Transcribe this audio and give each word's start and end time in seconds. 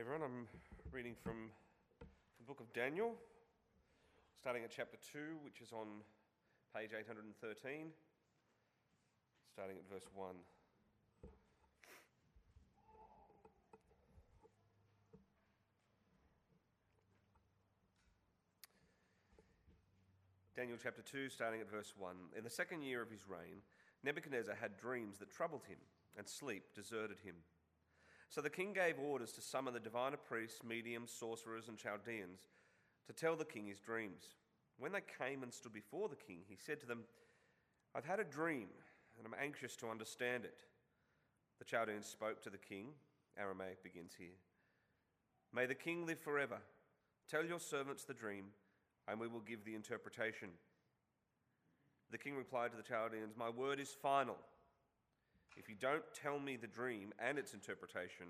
Everyone, 0.00 0.22
I'm 0.22 0.48
reading 0.90 1.14
from 1.22 1.50
the 2.00 2.44
book 2.44 2.58
of 2.58 2.72
Daniel, 2.72 3.14
starting 4.40 4.64
at 4.64 4.72
chapter 4.74 4.96
2, 5.12 5.36
which 5.44 5.60
is 5.60 5.70
on 5.72 5.86
page 6.74 6.90
813, 6.98 7.92
starting 9.52 9.76
at 9.76 9.88
verse 9.88 10.08
1. 10.12 10.34
Daniel 20.56 20.76
chapter 20.82 21.02
2, 21.02 21.28
starting 21.28 21.60
at 21.60 21.70
verse 21.70 21.92
1. 21.96 22.16
In 22.36 22.42
the 22.42 22.50
second 22.50 22.82
year 22.82 23.00
of 23.00 23.10
his 23.10 23.28
reign, 23.28 23.62
Nebuchadnezzar 24.02 24.56
had 24.60 24.76
dreams 24.76 25.18
that 25.18 25.30
troubled 25.30 25.62
him, 25.68 25.78
and 26.18 26.28
sleep 26.28 26.74
deserted 26.74 27.18
him. 27.24 27.36
So 28.28 28.40
the 28.40 28.50
king 28.50 28.72
gave 28.72 28.98
orders 28.98 29.32
to 29.32 29.40
summon 29.40 29.74
the 29.74 29.80
diviner 29.80 30.16
priests, 30.16 30.60
mediums, 30.64 31.12
sorcerers, 31.12 31.68
and 31.68 31.78
Chaldeans 31.78 32.48
to 33.06 33.12
tell 33.12 33.36
the 33.36 33.44
king 33.44 33.66
his 33.66 33.80
dreams. 33.80 34.24
When 34.78 34.92
they 34.92 35.02
came 35.18 35.42
and 35.42 35.52
stood 35.52 35.72
before 35.72 36.08
the 36.08 36.16
king, 36.16 36.38
he 36.48 36.56
said 36.56 36.80
to 36.80 36.86
them, 36.86 37.04
I've 37.94 38.04
had 38.04 38.18
a 38.18 38.24
dream, 38.24 38.68
and 39.16 39.26
I'm 39.26 39.40
anxious 39.40 39.76
to 39.76 39.88
understand 39.88 40.44
it. 40.44 40.62
The 41.58 41.64
Chaldeans 41.64 42.06
spoke 42.06 42.42
to 42.42 42.50
the 42.50 42.58
king. 42.58 42.88
Aramaic 43.38 43.82
begins 43.82 44.12
here. 44.18 44.36
May 45.52 45.66
the 45.66 45.74
king 45.74 46.06
live 46.06 46.18
forever. 46.18 46.58
Tell 47.30 47.44
your 47.44 47.60
servants 47.60 48.04
the 48.04 48.14
dream, 48.14 48.46
and 49.06 49.20
we 49.20 49.28
will 49.28 49.40
give 49.40 49.64
the 49.64 49.74
interpretation. 49.74 50.48
The 52.10 52.18
king 52.18 52.36
replied 52.36 52.72
to 52.72 52.76
the 52.76 52.82
Chaldeans, 52.82 53.36
My 53.36 53.50
word 53.50 53.78
is 53.80 53.96
final. 54.02 54.36
If 55.56 55.68
you 55.68 55.74
don't 55.74 56.02
tell 56.20 56.38
me 56.38 56.56
the 56.56 56.66
dream 56.66 57.12
and 57.18 57.38
its 57.38 57.54
interpretation, 57.54 58.26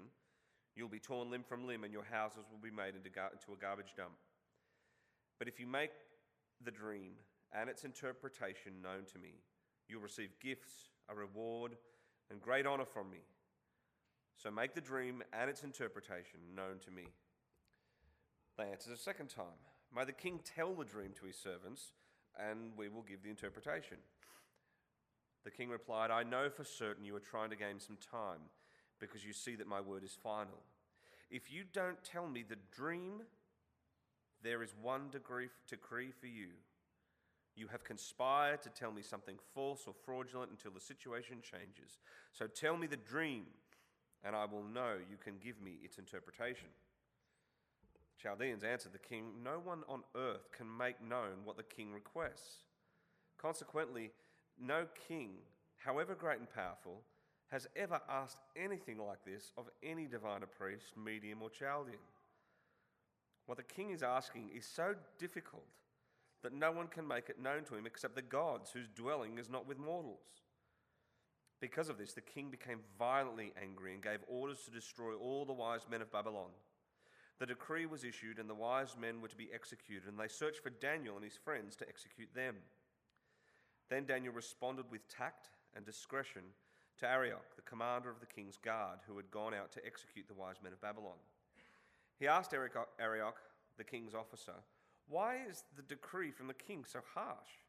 you'll 0.76 0.88
be 0.88 0.98
torn 0.98 1.30
limb 1.30 1.44
from 1.44 1.66
limb 1.66 1.84
and 1.84 1.92
your 1.92 2.04
houses 2.04 2.44
will 2.50 2.58
be 2.58 2.74
made 2.74 2.94
into, 2.94 3.10
gar- 3.10 3.32
into 3.32 3.52
a 3.52 3.60
garbage 3.60 3.94
dump. 3.96 4.14
But 5.38 5.48
if 5.48 5.58
you 5.58 5.66
make 5.66 5.90
the 6.62 6.70
dream 6.70 7.12
and 7.52 7.70
its 7.70 7.84
interpretation 7.84 8.82
known 8.82 9.04
to 9.12 9.18
me, 9.18 9.34
you'll 9.88 10.00
receive 10.00 10.30
gifts, 10.40 10.90
a 11.08 11.14
reward, 11.14 11.76
and 12.30 12.40
great 12.40 12.66
honor 12.66 12.84
from 12.84 13.10
me. 13.10 13.20
So 14.36 14.50
make 14.50 14.74
the 14.74 14.80
dream 14.80 15.22
and 15.32 15.48
its 15.48 15.62
interpretation 15.62 16.40
known 16.54 16.78
to 16.84 16.90
me. 16.90 17.04
They 18.58 18.64
answered 18.64 18.92
a 18.92 18.98
second 18.98 19.28
time 19.28 19.58
May 19.94 20.04
the 20.04 20.12
king 20.12 20.40
tell 20.56 20.74
the 20.74 20.84
dream 20.84 21.12
to 21.20 21.26
his 21.26 21.36
servants, 21.36 21.92
and 22.38 22.72
we 22.76 22.88
will 22.88 23.02
give 23.02 23.22
the 23.22 23.30
interpretation. 23.30 23.98
The 25.44 25.50
king 25.50 25.68
replied, 25.68 26.10
I 26.10 26.22
know 26.22 26.48
for 26.48 26.64
certain 26.64 27.04
you 27.04 27.14
are 27.16 27.20
trying 27.20 27.50
to 27.50 27.56
gain 27.56 27.78
some 27.78 27.98
time 28.10 28.40
because 28.98 29.24
you 29.24 29.32
see 29.32 29.56
that 29.56 29.66
my 29.66 29.80
word 29.80 30.02
is 30.02 30.16
final. 30.22 30.62
If 31.30 31.52
you 31.52 31.64
don't 31.72 32.02
tell 32.02 32.26
me 32.26 32.44
the 32.48 32.56
dream, 32.74 33.22
there 34.42 34.62
is 34.62 34.74
one 34.80 35.10
decree 35.10 35.48
for 36.18 36.26
you. 36.26 36.48
You 37.56 37.68
have 37.68 37.84
conspired 37.84 38.62
to 38.62 38.68
tell 38.68 38.90
me 38.90 39.02
something 39.02 39.36
false 39.54 39.84
or 39.86 39.94
fraudulent 40.04 40.50
until 40.50 40.72
the 40.72 40.80
situation 40.80 41.36
changes. 41.42 41.98
So 42.32 42.46
tell 42.46 42.76
me 42.76 42.86
the 42.86 42.96
dream, 42.96 43.44
and 44.24 44.34
I 44.34 44.44
will 44.44 44.64
know 44.64 44.96
you 45.08 45.16
can 45.16 45.34
give 45.42 45.60
me 45.62 45.78
its 45.82 45.98
interpretation. 45.98 46.68
The 48.16 48.22
Chaldeans 48.22 48.64
answered 48.64 48.92
the 48.92 48.98
king, 48.98 49.26
No 49.42 49.60
one 49.62 49.82
on 49.88 50.02
earth 50.16 50.50
can 50.56 50.66
make 50.76 51.00
known 51.00 51.44
what 51.44 51.56
the 51.56 51.62
king 51.62 51.92
requests. 51.92 52.64
Consequently, 53.38 54.10
no 54.60 54.86
king, 55.08 55.30
however 55.76 56.14
great 56.14 56.38
and 56.38 56.50
powerful, 56.50 57.02
has 57.48 57.66
ever 57.76 58.00
asked 58.08 58.38
anything 58.56 58.98
like 58.98 59.24
this 59.24 59.52
of 59.56 59.68
any 59.82 60.06
diviner 60.06 60.46
priest, 60.46 60.96
medium, 60.96 61.42
or 61.42 61.50
Chaldean. 61.50 61.98
What 63.46 63.58
the 63.58 63.64
king 63.64 63.90
is 63.90 64.02
asking 64.02 64.50
is 64.56 64.66
so 64.66 64.94
difficult 65.18 65.66
that 66.42 66.52
no 66.52 66.72
one 66.72 66.88
can 66.88 67.06
make 67.06 67.28
it 67.28 67.40
known 67.40 67.64
to 67.64 67.74
him 67.74 67.86
except 67.86 68.14
the 68.14 68.22
gods, 68.22 68.70
whose 68.70 68.88
dwelling 68.88 69.38
is 69.38 69.48
not 69.48 69.66
with 69.66 69.78
mortals. 69.78 70.42
Because 71.60 71.88
of 71.88 71.96
this, 71.96 72.12
the 72.12 72.20
king 72.20 72.50
became 72.50 72.80
violently 72.98 73.52
angry 73.62 73.94
and 73.94 74.02
gave 74.02 74.18
orders 74.28 74.60
to 74.64 74.70
destroy 74.70 75.14
all 75.14 75.44
the 75.44 75.52
wise 75.52 75.86
men 75.90 76.02
of 76.02 76.12
Babylon. 76.12 76.50
The 77.38 77.46
decree 77.46 77.86
was 77.86 78.04
issued, 78.04 78.38
and 78.38 78.48
the 78.48 78.54
wise 78.54 78.96
men 79.00 79.20
were 79.20 79.28
to 79.28 79.36
be 79.36 79.48
executed, 79.52 80.08
and 80.08 80.18
they 80.18 80.28
searched 80.28 80.62
for 80.62 80.70
Daniel 80.70 81.16
and 81.16 81.24
his 81.24 81.36
friends 81.36 81.76
to 81.76 81.88
execute 81.88 82.34
them. 82.34 82.56
Then 83.90 84.06
Daniel 84.06 84.32
responded 84.32 84.86
with 84.90 85.08
tact 85.08 85.48
and 85.76 85.84
discretion 85.84 86.42
to 86.98 87.08
Arioch, 87.08 87.56
the 87.56 87.62
commander 87.62 88.10
of 88.10 88.20
the 88.20 88.26
king's 88.26 88.56
guard, 88.56 89.00
who 89.06 89.16
had 89.16 89.30
gone 89.30 89.54
out 89.54 89.72
to 89.72 89.84
execute 89.84 90.26
the 90.28 90.34
wise 90.34 90.56
men 90.62 90.72
of 90.72 90.80
Babylon. 90.80 91.18
He 92.18 92.28
asked 92.28 92.54
Arioch, 92.54 93.36
the 93.76 93.84
king's 93.84 94.14
officer, 94.14 94.54
Why 95.08 95.40
is 95.48 95.64
the 95.76 95.82
decree 95.82 96.30
from 96.30 96.46
the 96.46 96.54
king 96.54 96.84
so 96.86 97.00
harsh? 97.14 97.64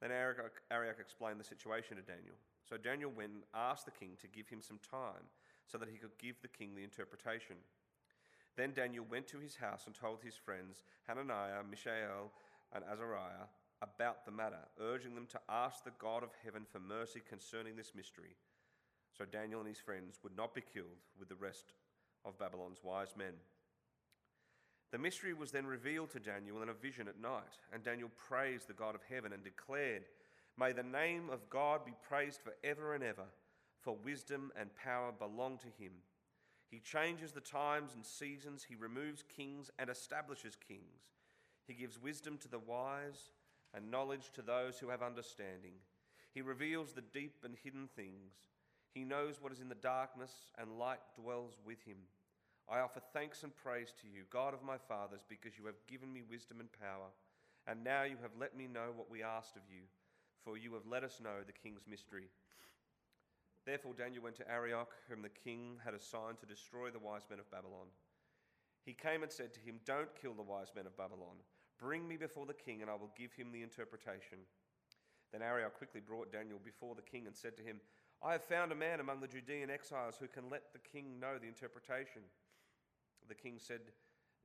Then 0.00 0.10
Arioch 0.10 0.98
explained 0.98 1.38
the 1.38 1.44
situation 1.44 1.96
to 1.96 2.02
Daniel. 2.02 2.36
So 2.68 2.76
Daniel 2.76 3.10
went 3.10 3.32
and 3.32 3.42
asked 3.54 3.84
the 3.84 3.90
king 3.90 4.16
to 4.20 4.28
give 4.28 4.48
him 4.48 4.62
some 4.62 4.78
time 4.90 5.28
so 5.66 5.76
that 5.78 5.90
he 5.90 5.98
could 5.98 6.16
give 6.18 6.40
the 6.40 6.48
king 6.48 6.74
the 6.74 6.84
interpretation. 6.84 7.56
Then 8.56 8.72
Daniel 8.72 9.04
went 9.08 9.28
to 9.28 9.38
his 9.38 9.56
house 9.56 9.84
and 9.86 9.94
told 9.94 10.22
his 10.22 10.34
friends, 10.34 10.84
Hananiah, 11.06 11.62
Mishael, 11.68 12.32
and 12.72 12.84
Azariah, 12.90 13.48
about 13.82 14.24
the 14.24 14.30
matter, 14.30 14.60
urging 14.80 15.14
them 15.14 15.26
to 15.26 15.40
ask 15.48 15.84
the 15.84 15.92
God 15.98 16.22
of 16.22 16.30
heaven 16.44 16.66
for 16.70 16.80
mercy 16.80 17.22
concerning 17.26 17.76
this 17.76 17.92
mystery, 17.94 18.36
so 19.16 19.24
Daniel 19.24 19.60
and 19.60 19.68
his 19.68 19.78
friends 19.78 20.18
would 20.22 20.36
not 20.36 20.54
be 20.54 20.60
killed 20.60 21.04
with 21.18 21.28
the 21.28 21.34
rest 21.34 21.72
of 22.24 22.38
Babylon's 22.38 22.82
wise 22.82 23.14
men. 23.16 23.34
The 24.92 24.98
mystery 24.98 25.34
was 25.34 25.52
then 25.52 25.66
revealed 25.66 26.10
to 26.10 26.20
Daniel 26.20 26.62
in 26.62 26.68
a 26.68 26.74
vision 26.74 27.08
at 27.08 27.20
night, 27.20 27.58
and 27.72 27.82
Daniel 27.82 28.10
praised 28.16 28.68
the 28.68 28.74
God 28.74 28.94
of 28.94 29.02
heaven 29.08 29.32
and 29.32 29.42
declared, 29.42 30.04
May 30.58 30.72
the 30.72 30.82
name 30.82 31.30
of 31.30 31.48
God 31.48 31.84
be 31.86 31.94
praised 32.06 32.40
for 32.42 32.52
ever 32.64 32.94
and 32.94 33.04
ever, 33.04 33.26
for 33.80 33.96
wisdom 34.04 34.52
and 34.60 34.74
power 34.74 35.12
belong 35.12 35.58
to 35.58 35.82
him. 35.82 35.92
He 36.70 36.80
changes 36.80 37.32
the 37.32 37.40
times 37.40 37.94
and 37.94 38.04
seasons, 38.04 38.64
he 38.68 38.74
removes 38.74 39.24
kings 39.34 39.70
and 39.78 39.88
establishes 39.88 40.56
kings. 40.56 41.08
He 41.66 41.74
gives 41.74 42.00
wisdom 42.00 42.36
to 42.38 42.48
the 42.48 42.58
wise 42.58 43.30
and 43.74 43.90
knowledge 43.90 44.30
to 44.34 44.42
those 44.42 44.78
who 44.78 44.88
have 44.88 45.02
understanding. 45.02 45.74
He 46.32 46.42
reveals 46.42 46.92
the 46.92 47.02
deep 47.12 47.36
and 47.44 47.56
hidden 47.62 47.88
things. 47.96 48.32
He 48.92 49.04
knows 49.04 49.40
what 49.40 49.52
is 49.52 49.60
in 49.60 49.68
the 49.68 49.74
darkness, 49.76 50.32
and 50.58 50.78
light 50.78 51.00
dwells 51.20 51.58
with 51.64 51.82
him. 51.82 51.98
I 52.68 52.80
offer 52.80 53.00
thanks 53.12 53.42
and 53.42 53.54
praise 53.54 53.92
to 54.00 54.06
you, 54.06 54.22
God 54.30 54.54
of 54.54 54.62
my 54.62 54.78
fathers, 54.78 55.24
because 55.28 55.58
you 55.58 55.66
have 55.66 55.86
given 55.88 56.12
me 56.12 56.22
wisdom 56.28 56.60
and 56.60 56.68
power, 56.72 57.10
and 57.66 57.82
now 57.82 58.04
you 58.04 58.16
have 58.22 58.30
let 58.38 58.56
me 58.56 58.66
know 58.66 58.92
what 58.94 59.10
we 59.10 59.22
asked 59.22 59.56
of 59.56 59.62
you, 59.68 59.82
for 60.44 60.56
you 60.56 60.74
have 60.74 60.86
let 60.86 61.04
us 61.04 61.20
know 61.22 61.42
the 61.44 61.52
king's 61.52 61.86
mystery. 61.88 62.28
Therefore, 63.66 63.92
Daniel 63.94 64.22
went 64.22 64.36
to 64.36 64.50
Arioch, 64.50 64.94
whom 65.08 65.22
the 65.22 65.28
king 65.28 65.78
had 65.84 65.94
assigned 65.94 66.38
to 66.40 66.46
destroy 66.46 66.90
the 66.90 66.98
wise 66.98 67.26
men 67.28 67.38
of 67.38 67.50
Babylon. 67.50 67.86
He 68.84 68.94
came 68.94 69.22
and 69.22 69.30
said 69.30 69.52
to 69.54 69.60
him, 69.60 69.80
Don't 69.84 70.14
kill 70.20 70.34
the 70.34 70.42
wise 70.42 70.72
men 70.74 70.86
of 70.86 70.96
Babylon. 70.96 71.36
Bring 71.80 72.06
me 72.06 72.16
before 72.16 72.44
the 72.44 72.54
king, 72.54 72.82
and 72.82 72.90
I 72.90 72.94
will 72.94 73.10
give 73.16 73.32
him 73.32 73.52
the 73.52 73.62
interpretation. 73.62 74.38
Then 75.32 75.42
Arioch 75.42 75.74
quickly 75.74 76.00
brought 76.00 76.32
Daniel 76.32 76.58
before 76.62 76.94
the 76.94 77.02
king 77.02 77.26
and 77.26 77.34
said 77.34 77.56
to 77.56 77.62
him, 77.62 77.80
I 78.22 78.32
have 78.32 78.44
found 78.44 78.70
a 78.70 78.74
man 78.74 79.00
among 79.00 79.20
the 79.20 79.28
Judean 79.28 79.70
exiles 79.70 80.16
who 80.20 80.28
can 80.28 80.50
let 80.50 80.72
the 80.72 80.78
king 80.78 81.18
know 81.18 81.38
the 81.40 81.48
interpretation. 81.48 82.22
The 83.28 83.34
king 83.34 83.54
said 83.58 83.80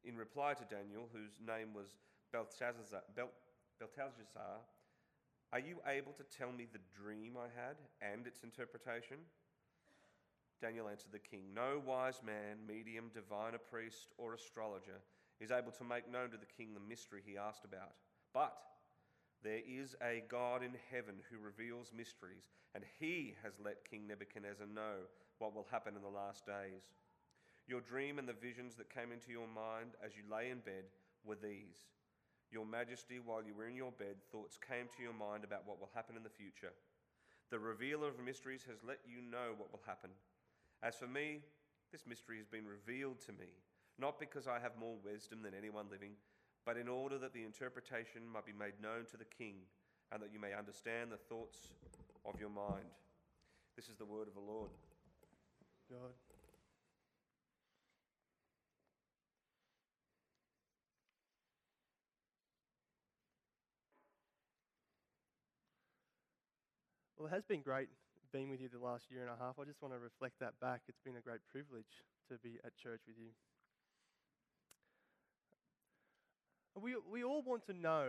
in 0.06 0.16
reply 0.16 0.54
to 0.54 0.64
Daniel, 0.64 1.10
whose 1.12 1.40
name 1.46 1.74
was 1.74 1.98
Belteshazzar, 2.32 3.02
Belteshazzar, 3.16 4.62
Are 5.52 5.60
you 5.60 5.82
able 5.88 6.14
to 6.14 6.24
tell 6.24 6.52
me 6.52 6.68
the 6.72 6.80
dream 6.96 7.36
I 7.38 7.50
had 7.60 7.76
and 8.02 8.28
its 8.28 8.44
interpretation? 8.44 9.18
Daniel 10.62 10.88
answered 10.88 11.12
the 11.12 11.20
king, 11.20 11.54
No 11.54 11.82
wise 11.86 12.22
man, 12.26 12.66
medium, 12.66 13.12
diviner, 13.14 13.58
priest, 13.58 14.14
or 14.18 14.34
astrologer 14.34 15.02
is 15.40 15.52
able 15.52 15.72
to 15.72 15.84
make 15.84 16.12
known 16.12 16.30
to 16.32 16.38
the 16.38 16.54
king 16.58 16.74
the 16.74 16.90
mystery 16.90 17.22
he 17.26 17.38
asked 17.38 17.66
about. 17.66 17.94
But 18.34 18.56
there 19.44 19.62
is 19.68 19.96
a 20.02 20.24
God 20.30 20.64
in 20.64 20.74
heaven 20.92 21.16
who 21.30 21.38
reveals 21.38 21.92
mysteries, 21.96 22.50
and 22.74 22.84
he 23.00 23.36
has 23.44 23.54
let 23.64 23.90
King 23.90 24.08
Nebuchadnezzar 24.08 24.68
know 24.68 25.06
what 25.40 25.54
will 25.54 25.68
happen 25.70 25.96
in 25.96 26.02
the 26.02 26.08
last 26.08 26.46
days. 26.46 26.90
Your 27.68 27.82
dream 27.82 28.20
and 28.20 28.28
the 28.28 28.34
visions 28.34 28.76
that 28.76 28.94
came 28.94 29.12
into 29.12 29.32
your 29.32 29.48
mind 29.48 29.98
as 30.04 30.16
you 30.16 30.24
lay 30.32 30.50
in 30.50 30.60
bed 30.60 30.86
were 31.24 31.36
these. 31.36 31.86
Your 32.52 32.66
Majesty, 32.66 33.20
while 33.20 33.44
you 33.44 33.54
were 33.54 33.68
in 33.68 33.76
your 33.76 33.92
bed, 33.92 34.16
thoughts 34.32 34.58
came 34.58 34.88
to 34.96 35.04
your 35.04 35.14
mind 35.14 35.44
about 35.44 35.68
what 35.68 35.80
will 35.80 35.90
happen 35.94 36.16
in 36.16 36.24
the 36.24 36.30
future. 36.30 36.74
The 37.50 37.60
revealer 37.60 38.08
of 38.08 38.20
mysteries 38.24 38.66
has 38.70 38.78
let 38.86 39.00
you 39.06 39.22
know 39.22 39.54
what 39.58 39.72
will 39.72 39.86
happen. 39.86 40.12
As 40.82 40.96
for 40.96 41.08
me, 41.08 41.42
this 41.92 42.06
mystery 42.08 42.38
has 42.38 42.48
been 42.48 42.66
revealed 42.66 43.20
to 43.26 43.32
me 43.32 43.50
not 44.00 44.20
because 44.20 44.48
I 44.48 44.60
have 44.60 44.78
more 44.80 44.98
wisdom 45.04 45.42
than 45.42 45.54
anyone 45.54 45.86
living, 45.90 46.12
but 46.66 46.78
in 46.78 46.88
order 46.88 47.18
that 47.20 47.34
the 47.34 47.44
interpretation 47.44 48.28
might 48.32 48.46
be 48.46 48.54
made 48.54 48.82
known 48.82 49.06
to 49.12 49.18
the 49.18 49.26
king, 49.26 49.56
and 50.12 50.22
that 50.22 50.32
you 50.34 50.40
may 50.40 50.54
understand 50.54 51.12
the 51.12 51.18
thoughts 51.18 51.58
of 52.26 52.40
your 52.40 52.50
mind. 52.50 52.86
This 53.76 53.90
is 53.90 53.98
the 53.98 54.06
word 54.06 54.28
of 54.28 54.34
the 54.34 54.40
Lord. 54.40 54.70
God. 55.90 56.14
Well, 67.18 67.28
it 67.28 67.32
has 67.34 67.44
been 67.44 67.62
great 67.62 67.90
being 68.32 68.50
with 68.50 68.62
you 68.62 68.70
the 68.70 68.78
last 68.78 69.10
year 69.10 69.22
and 69.22 69.32
a 69.32 69.44
half. 69.44 69.56
I 69.60 69.66
just 69.66 69.82
want 69.82 69.94
to 69.94 70.00
reflect 70.00 70.36
that 70.42 70.60
back. 70.60 70.82
It's 70.88 71.00
been 71.00 71.16
a 71.16 71.22
great 71.22 71.40
privilege 71.50 72.04
to 72.30 72.38
be 72.38 72.60
at 72.66 72.76
church 72.78 73.02
with 73.08 73.18
you. 73.18 73.32
We, 76.82 76.96
we 77.10 77.24
all 77.24 77.42
want 77.42 77.66
to 77.68 77.74
know 77.74 78.08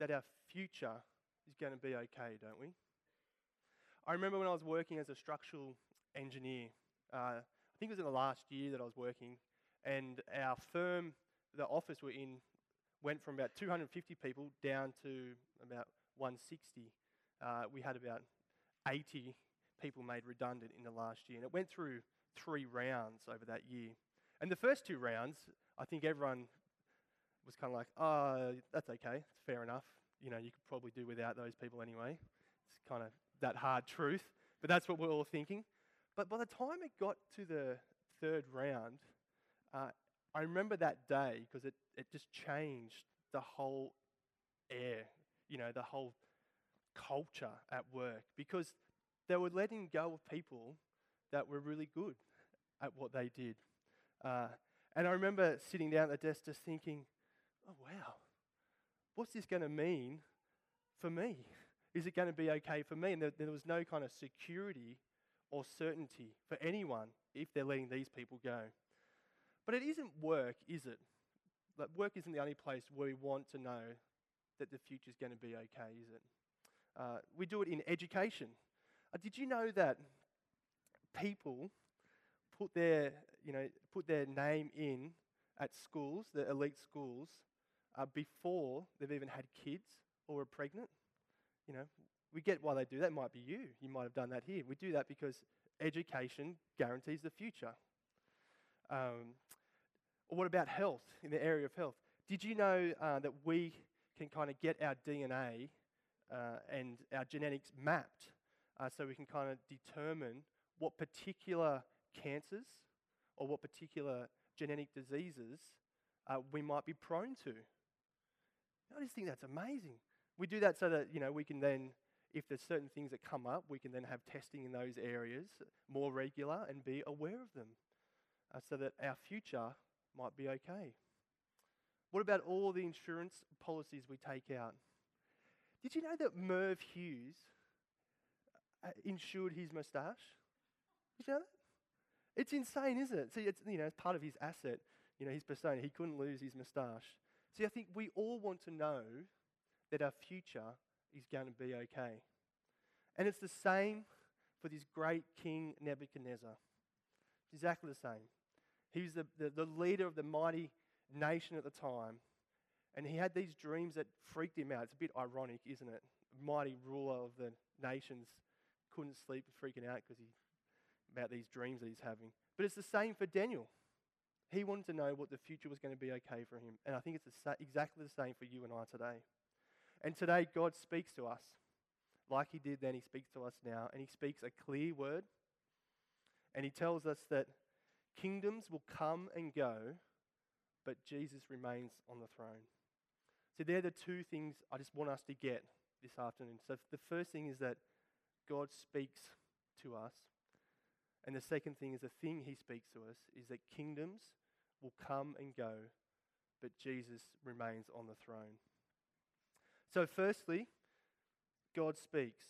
that 0.00 0.10
our 0.10 0.22
future 0.50 1.02
is 1.46 1.54
going 1.60 1.72
to 1.72 1.78
be 1.78 1.94
okay, 1.94 2.38
don't 2.40 2.58
we? 2.58 2.68
I 4.06 4.12
remember 4.12 4.38
when 4.38 4.48
I 4.48 4.52
was 4.52 4.64
working 4.64 4.98
as 4.98 5.10
a 5.10 5.14
structural 5.14 5.74
engineer, 6.16 6.68
uh, 7.12 7.16
I 7.16 7.42
think 7.78 7.90
it 7.90 7.92
was 7.92 7.98
in 7.98 8.06
the 8.06 8.10
last 8.10 8.44
year 8.48 8.70
that 8.70 8.80
I 8.80 8.84
was 8.84 8.96
working, 8.96 9.36
and 9.84 10.22
our 10.34 10.56
firm, 10.72 11.12
the 11.56 11.64
office 11.64 11.98
we're 12.02 12.10
in, 12.10 12.36
went 13.02 13.22
from 13.22 13.34
about 13.34 13.50
250 13.54 14.16
people 14.22 14.48
down 14.62 14.94
to 15.02 15.32
about 15.62 15.88
160. 16.16 16.90
Uh, 17.44 17.64
we 17.72 17.82
had 17.82 17.96
about 17.96 18.22
80 18.88 19.34
people 19.82 20.02
made 20.02 20.22
redundant 20.24 20.72
in 20.76 20.84
the 20.84 20.90
last 20.90 21.28
year, 21.28 21.36
and 21.36 21.44
it 21.44 21.52
went 21.52 21.68
through 21.68 22.00
three 22.34 22.64
rounds 22.64 23.22
over 23.28 23.44
that 23.44 23.60
year. 23.68 23.90
And 24.40 24.50
the 24.50 24.56
first 24.56 24.86
two 24.86 24.98
rounds, 24.98 25.36
I 25.78 25.84
think 25.84 26.04
everyone 26.04 26.46
was 27.46 27.56
kind 27.56 27.72
of 27.72 27.76
like, 27.76 27.86
oh, 27.98 28.54
that's 28.72 28.88
okay, 28.88 29.16
it's 29.16 29.42
fair 29.46 29.62
enough. 29.62 29.84
You 30.22 30.30
know, 30.30 30.38
you 30.38 30.50
could 30.50 30.68
probably 30.68 30.90
do 30.94 31.06
without 31.06 31.36
those 31.36 31.54
people 31.60 31.82
anyway. 31.82 32.16
It's 32.70 32.88
kind 32.88 33.02
of 33.02 33.08
that 33.40 33.56
hard 33.56 33.86
truth, 33.86 34.24
but 34.60 34.68
that's 34.68 34.88
what 34.88 34.98
we're 34.98 35.10
all 35.10 35.24
thinking. 35.24 35.64
But 36.16 36.28
by 36.28 36.38
the 36.38 36.46
time 36.46 36.82
it 36.82 36.92
got 37.00 37.16
to 37.36 37.44
the 37.44 37.76
third 38.20 38.44
round, 38.52 38.98
uh, 39.74 39.88
I 40.34 40.40
remember 40.40 40.76
that 40.76 40.96
day 41.08 41.46
because 41.50 41.64
it, 41.64 41.74
it 41.96 42.06
just 42.10 42.30
changed 42.32 43.04
the 43.32 43.40
whole 43.40 43.92
air, 44.70 45.04
you 45.48 45.58
know, 45.58 45.72
the 45.72 45.82
whole 45.82 46.14
culture 46.94 47.50
at 47.72 47.82
work 47.92 48.22
because 48.36 48.72
they 49.28 49.36
were 49.36 49.50
letting 49.50 49.88
go 49.92 50.14
of 50.14 50.34
people 50.34 50.76
that 51.32 51.48
were 51.48 51.60
really 51.60 51.88
good 51.94 52.14
at 52.82 52.90
what 52.96 53.12
they 53.12 53.30
did. 53.36 53.56
Uh, 54.24 54.48
and 54.96 55.08
I 55.08 55.10
remember 55.10 55.58
sitting 55.70 55.90
down 55.90 56.10
at 56.10 56.20
the 56.20 56.28
desk 56.28 56.44
just 56.44 56.64
thinking, 56.64 57.04
oh, 57.68 57.74
wow, 57.80 58.14
what's 59.14 59.32
this 59.32 59.46
going 59.46 59.62
to 59.62 59.68
mean 59.68 60.18
for 61.00 61.10
me? 61.10 61.36
Is 61.94 62.06
it 62.06 62.16
going 62.16 62.28
to 62.28 62.34
be 62.34 62.50
okay 62.50 62.82
for 62.82 62.96
me? 62.96 63.12
And 63.12 63.22
there, 63.22 63.32
there 63.38 63.50
was 63.50 63.66
no 63.66 63.84
kind 63.84 64.02
of 64.02 64.10
security 64.12 64.96
or 65.50 65.64
certainty 65.78 66.34
for 66.48 66.58
anyone 66.60 67.08
if 67.34 67.52
they're 67.54 67.64
letting 67.64 67.88
these 67.88 68.08
people 68.08 68.40
go. 68.42 68.60
But 69.66 69.76
it 69.76 69.82
isn't 69.82 70.10
work, 70.20 70.56
is 70.68 70.86
it? 70.86 70.98
Like 71.78 71.88
work 71.96 72.12
isn't 72.16 72.32
the 72.32 72.40
only 72.40 72.54
place 72.54 72.82
where 72.94 73.08
we 73.08 73.14
want 73.14 73.50
to 73.52 73.58
know 73.58 73.80
that 74.58 74.70
the 74.70 74.78
future 74.78 75.10
is 75.10 75.16
going 75.16 75.32
to 75.32 75.38
be 75.38 75.54
okay, 75.54 75.90
is 76.00 76.08
it? 76.14 76.22
Uh, 76.98 77.18
we 77.36 77.46
do 77.46 77.62
it 77.62 77.68
in 77.68 77.82
education. 77.86 78.48
Uh, 79.12 79.18
did 79.22 79.36
you 79.36 79.46
know 79.46 79.70
that 79.74 79.96
people 81.20 81.70
put 82.58 82.72
their, 82.74 83.12
you 83.44 83.52
know, 83.52 83.68
put 83.92 84.06
their 84.06 84.26
name 84.26 84.70
in 84.76 85.10
at 85.58 85.70
schools, 85.74 86.26
the 86.34 86.48
elite 86.48 86.78
schools, 86.78 87.28
uh, 87.96 88.06
before 88.14 88.84
they've 89.00 89.12
even 89.12 89.28
had 89.28 89.44
kids 89.64 89.88
or 90.28 90.40
are 90.40 90.44
pregnant? 90.44 90.88
You 91.68 91.74
know, 91.74 91.84
we 92.32 92.40
get 92.40 92.62
why 92.62 92.74
they 92.74 92.84
do 92.84 92.98
that. 92.98 93.06
It 93.06 93.12
might 93.12 93.32
be 93.32 93.40
you. 93.40 93.60
You 93.80 93.88
might 93.88 94.02
have 94.02 94.14
done 94.14 94.30
that 94.30 94.42
here. 94.46 94.62
We 94.68 94.74
do 94.74 94.92
that 94.92 95.08
because 95.08 95.40
education 95.80 96.56
guarantees 96.78 97.20
the 97.22 97.30
future. 97.30 97.74
Um, 98.90 99.34
or 100.28 100.38
what 100.38 100.46
about 100.46 100.68
health, 100.68 101.02
in 101.22 101.30
the 101.30 101.42
area 101.42 101.64
of 101.64 101.74
health? 101.74 101.94
Did 102.28 102.42
you 102.42 102.54
know 102.54 102.92
uh, 103.00 103.18
that 103.20 103.32
we 103.44 103.72
can 104.16 104.28
kind 104.28 104.50
of 104.50 104.58
get 104.60 104.80
our 104.82 104.94
DNA 105.06 105.68
uh, 106.32 106.58
and 106.70 106.98
our 107.14 107.24
genetics 107.24 107.72
mapped 107.78 108.30
uh, 108.80 108.88
so 108.96 109.06
we 109.06 109.14
can 109.14 109.26
kind 109.26 109.50
of 109.50 109.58
determine 109.68 110.42
what 110.78 110.96
particular 110.96 111.82
cancers 112.20 112.66
or 113.36 113.46
what 113.46 113.60
particular 113.60 114.28
genetic 114.56 114.88
diseases 114.94 115.60
uh, 116.28 116.36
we 116.52 116.62
might 116.62 116.84
be 116.86 116.94
prone 116.94 117.34
to? 117.44 117.52
I 118.96 119.02
just 119.02 119.14
think 119.14 119.26
that's 119.26 119.42
amazing. 119.42 119.96
We 120.38 120.46
do 120.46 120.60
that 120.60 120.78
so 120.78 120.88
that 120.88 121.08
you 121.12 121.20
know 121.20 121.32
we 121.32 121.44
can 121.44 121.60
then, 121.60 121.90
if 122.32 122.46
there's 122.48 122.62
certain 122.66 122.90
things 122.94 123.10
that 123.10 123.22
come 123.22 123.46
up, 123.46 123.64
we 123.68 123.78
can 123.78 123.92
then 123.92 124.04
have 124.04 124.20
testing 124.30 124.64
in 124.64 124.72
those 124.72 124.94
areas 125.02 125.46
more 125.92 126.12
regular 126.12 126.64
and 126.68 126.84
be 126.84 127.02
aware 127.06 127.40
of 127.40 127.52
them, 127.54 127.68
uh, 128.54 128.60
so 128.68 128.76
that 128.76 128.92
our 129.02 129.16
future 129.28 129.74
might 130.16 130.36
be 130.36 130.48
okay. 130.48 130.94
What 132.10 132.20
about 132.20 132.40
all 132.46 132.72
the 132.72 132.84
insurance 132.84 133.42
policies 133.64 134.04
we 134.08 134.16
take 134.16 134.56
out? 134.56 134.74
Did 135.82 135.94
you 135.94 136.02
know 136.02 136.16
that 136.18 136.36
Merv 136.36 136.80
Hughes 136.80 137.36
uh, 138.84 138.90
insured 139.04 139.54
his 139.54 139.72
moustache? 139.72 140.36
Did 141.16 141.26
you 141.26 141.34
know 141.34 141.40
that? 141.40 142.40
It's 142.40 142.52
insane, 142.52 142.98
isn't 142.98 143.18
it? 143.18 143.32
See, 143.32 143.42
it's 143.42 143.62
you 143.66 143.78
know, 143.78 143.84
it's 143.84 143.96
part 143.96 144.16
of 144.16 144.22
his 144.22 144.36
asset, 144.40 144.78
you 145.18 145.26
know, 145.26 145.32
his 145.32 145.44
persona. 145.44 145.80
He 145.80 145.90
couldn't 145.90 146.18
lose 146.18 146.40
his 146.40 146.54
moustache. 146.54 147.16
See, 147.56 147.64
I 147.64 147.68
think 147.68 147.86
we 147.94 148.10
all 148.14 148.40
want 148.40 148.64
to 148.64 148.70
know 148.70 149.02
that 149.90 150.02
our 150.02 150.12
future 150.28 150.74
is 151.14 151.24
going 151.30 151.46
to 151.46 151.52
be 151.52 151.74
okay. 151.74 152.20
And 153.16 153.28
it's 153.28 153.38
the 153.38 153.48
same 153.48 154.04
for 154.60 154.68
this 154.68 154.84
great 154.92 155.24
king 155.40 155.74
Nebuchadnezzar. 155.80 156.56
It's 157.44 157.54
exactly 157.54 157.90
the 157.90 157.98
same. 157.98 158.26
He 158.92 159.02
was 159.02 159.12
the, 159.12 159.26
the, 159.38 159.50
the 159.50 159.70
leader 159.70 160.06
of 160.06 160.16
the 160.16 160.22
mighty 160.22 160.70
nation 161.14 161.56
at 161.56 161.64
the 161.64 161.70
time. 161.70 162.16
And 162.96 163.06
he 163.06 163.16
had 163.16 163.34
these 163.34 163.54
dreams 163.54 163.94
that 163.94 164.06
freaked 164.32 164.58
him 164.58 164.72
out. 164.72 164.84
It's 164.84 164.92
a 164.92 164.96
bit 164.96 165.10
ironic, 165.18 165.60
isn't 165.66 165.88
it? 165.88 166.02
Mighty 166.44 166.76
ruler 166.84 167.14
of 167.14 167.30
the 167.38 167.52
nations 167.86 168.26
couldn't 168.94 169.16
sleep, 169.26 169.44
freaking 169.62 169.88
out 169.88 170.00
because 170.06 170.18
he 170.18 170.26
about 171.16 171.30
these 171.30 171.46
dreams 171.52 171.80
that 171.80 171.88
he's 171.88 172.02
having. 172.02 172.30
But 172.56 172.66
it's 172.66 172.74
the 172.74 172.82
same 172.82 173.14
for 173.14 173.26
Daniel. 173.26 173.68
He 174.50 174.64
wanted 174.64 174.86
to 174.86 174.92
know 174.92 175.14
what 175.16 175.30
the 175.30 175.38
future 175.38 175.68
was 175.68 175.80
going 175.80 175.94
to 175.94 176.00
be 176.00 176.12
okay 176.12 176.44
for 176.48 176.56
him. 176.56 176.74
And 176.86 176.94
I 176.94 177.00
think 177.00 177.16
it's 177.16 177.26
exactly 177.60 178.04
the 178.04 178.10
same 178.10 178.34
for 178.38 178.44
you 178.44 178.64
and 178.64 178.72
I 178.72 178.84
today. 178.90 179.22
And 180.02 180.16
today, 180.16 180.46
God 180.54 180.74
speaks 180.76 181.12
to 181.12 181.26
us 181.26 181.40
like 182.30 182.48
He 182.52 182.58
did 182.58 182.78
then, 182.80 182.94
He 182.94 183.00
speaks 183.00 183.30
to 183.34 183.44
us 183.44 183.54
now. 183.64 183.88
And 183.92 184.00
He 184.00 184.06
speaks 184.06 184.42
a 184.42 184.50
clear 184.64 184.94
word. 184.94 185.24
And 186.54 186.64
He 186.64 186.70
tells 186.70 187.06
us 187.06 187.18
that 187.30 187.46
kingdoms 188.20 188.70
will 188.70 188.82
come 188.96 189.28
and 189.34 189.54
go, 189.54 189.76
but 190.86 190.96
Jesus 191.08 191.42
remains 191.48 191.92
on 192.10 192.20
the 192.20 192.28
throne. 192.36 192.68
So, 193.56 193.64
they're 193.64 193.80
the 193.80 193.92
two 193.92 194.24
things 194.24 194.56
I 194.72 194.78
just 194.78 194.94
want 194.94 195.10
us 195.10 195.22
to 195.28 195.34
get 195.34 195.64
this 196.02 196.18
afternoon. 196.18 196.58
So, 196.66 196.76
the 196.90 196.98
first 197.08 197.30
thing 197.30 197.46
is 197.46 197.58
that 197.58 197.76
God 198.48 198.68
speaks 198.72 199.20
to 199.82 199.94
us. 199.96 200.12
And 201.26 201.34
the 201.34 201.40
second 201.40 201.78
thing 201.78 201.94
is 201.94 202.00
the 202.00 202.10
thing 202.20 202.42
He 202.44 202.54
speaks 202.54 202.88
to 202.92 203.00
us 203.10 203.16
is 203.38 203.46
that 203.48 203.58
kingdoms 203.74 204.22
will 204.82 204.92
come 205.06 205.34
and 205.38 205.56
go, 205.56 205.72
but 206.60 206.70
Jesus 206.82 207.22
remains 207.44 207.86
on 207.96 208.06
the 208.06 208.14
throne. 208.24 208.58
So, 209.92 210.06
firstly, 210.06 210.66
God 211.74 211.96
speaks. 211.96 212.46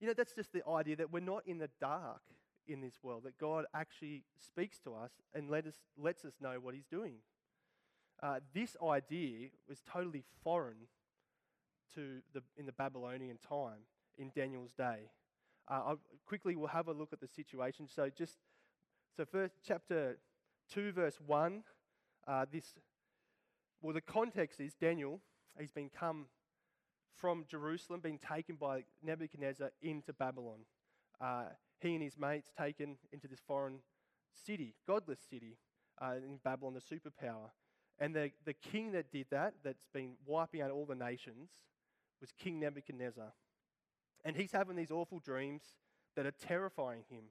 You 0.00 0.06
know, 0.06 0.14
that's 0.14 0.34
just 0.34 0.52
the 0.52 0.62
idea 0.68 0.96
that 0.96 1.12
we're 1.12 1.20
not 1.20 1.42
in 1.46 1.58
the 1.58 1.70
dark 1.80 2.20
in 2.68 2.80
this 2.80 2.98
world, 3.02 3.22
that 3.24 3.38
God 3.38 3.64
actually 3.74 4.22
speaks 4.38 4.78
to 4.80 4.94
us 4.94 5.12
and 5.34 5.48
let 5.48 5.66
us, 5.66 5.76
lets 5.98 6.24
us 6.24 6.34
know 6.40 6.58
what 6.60 6.74
He's 6.74 6.86
doing. 6.86 7.14
Uh, 8.22 8.40
this 8.54 8.76
idea 8.82 9.48
was 9.68 9.82
totally 9.90 10.24
foreign 10.42 10.88
to 11.94 12.20
the, 12.32 12.42
in 12.56 12.66
the 12.66 12.72
Babylonian 12.72 13.38
time, 13.48 13.84
in 14.18 14.30
Daniel's 14.34 14.72
day. 14.72 15.10
Uh, 15.68 15.82
I'll, 15.86 16.00
quickly, 16.26 16.56
we'll 16.56 16.68
have 16.68 16.88
a 16.88 16.92
look 16.92 17.12
at 17.12 17.20
the 17.20 17.28
situation. 17.28 17.88
So, 17.88 18.10
just 18.16 18.38
so 19.16 19.24
first, 19.24 19.54
chapter 19.66 20.18
two, 20.72 20.92
verse 20.92 21.18
one. 21.24 21.62
Uh, 22.26 22.44
this, 22.52 22.74
well, 23.80 23.94
the 23.94 24.00
context 24.00 24.60
is 24.60 24.74
Daniel 24.74 25.20
He's 25.58 25.72
been 25.72 25.88
come 25.88 26.26
from 27.14 27.44
Jerusalem, 27.48 28.00
been 28.00 28.18
taken 28.18 28.56
by 28.56 28.84
Nebuchadnezzar 29.02 29.70
into 29.80 30.12
Babylon. 30.12 30.60
Uh, 31.20 31.44
he 31.80 31.94
and 31.94 32.02
his 32.02 32.18
mates 32.18 32.50
taken 32.58 32.96
into 33.12 33.26
this 33.26 33.40
foreign 33.46 33.78
city, 34.34 34.74
godless 34.86 35.20
city, 35.30 35.56
uh, 36.00 36.16
in 36.16 36.38
Babylon, 36.44 36.74
the 36.74 36.80
superpower. 36.80 37.50
And 37.98 38.14
the, 38.14 38.30
the 38.44 38.52
king 38.52 38.92
that 38.92 39.10
did 39.10 39.26
that, 39.30 39.54
that's 39.64 39.86
been 39.94 40.12
wiping 40.26 40.60
out 40.60 40.70
all 40.70 40.84
the 40.84 40.94
nations, 40.94 41.48
was 42.20 42.32
King 42.38 42.60
Nebuchadnezzar. 42.60 43.32
And 44.26 44.36
he's 44.36 44.50
having 44.50 44.74
these 44.74 44.90
awful 44.90 45.20
dreams 45.20 45.62
that 46.16 46.26
are 46.26 46.32
terrifying 46.32 47.04
him. 47.08 47.26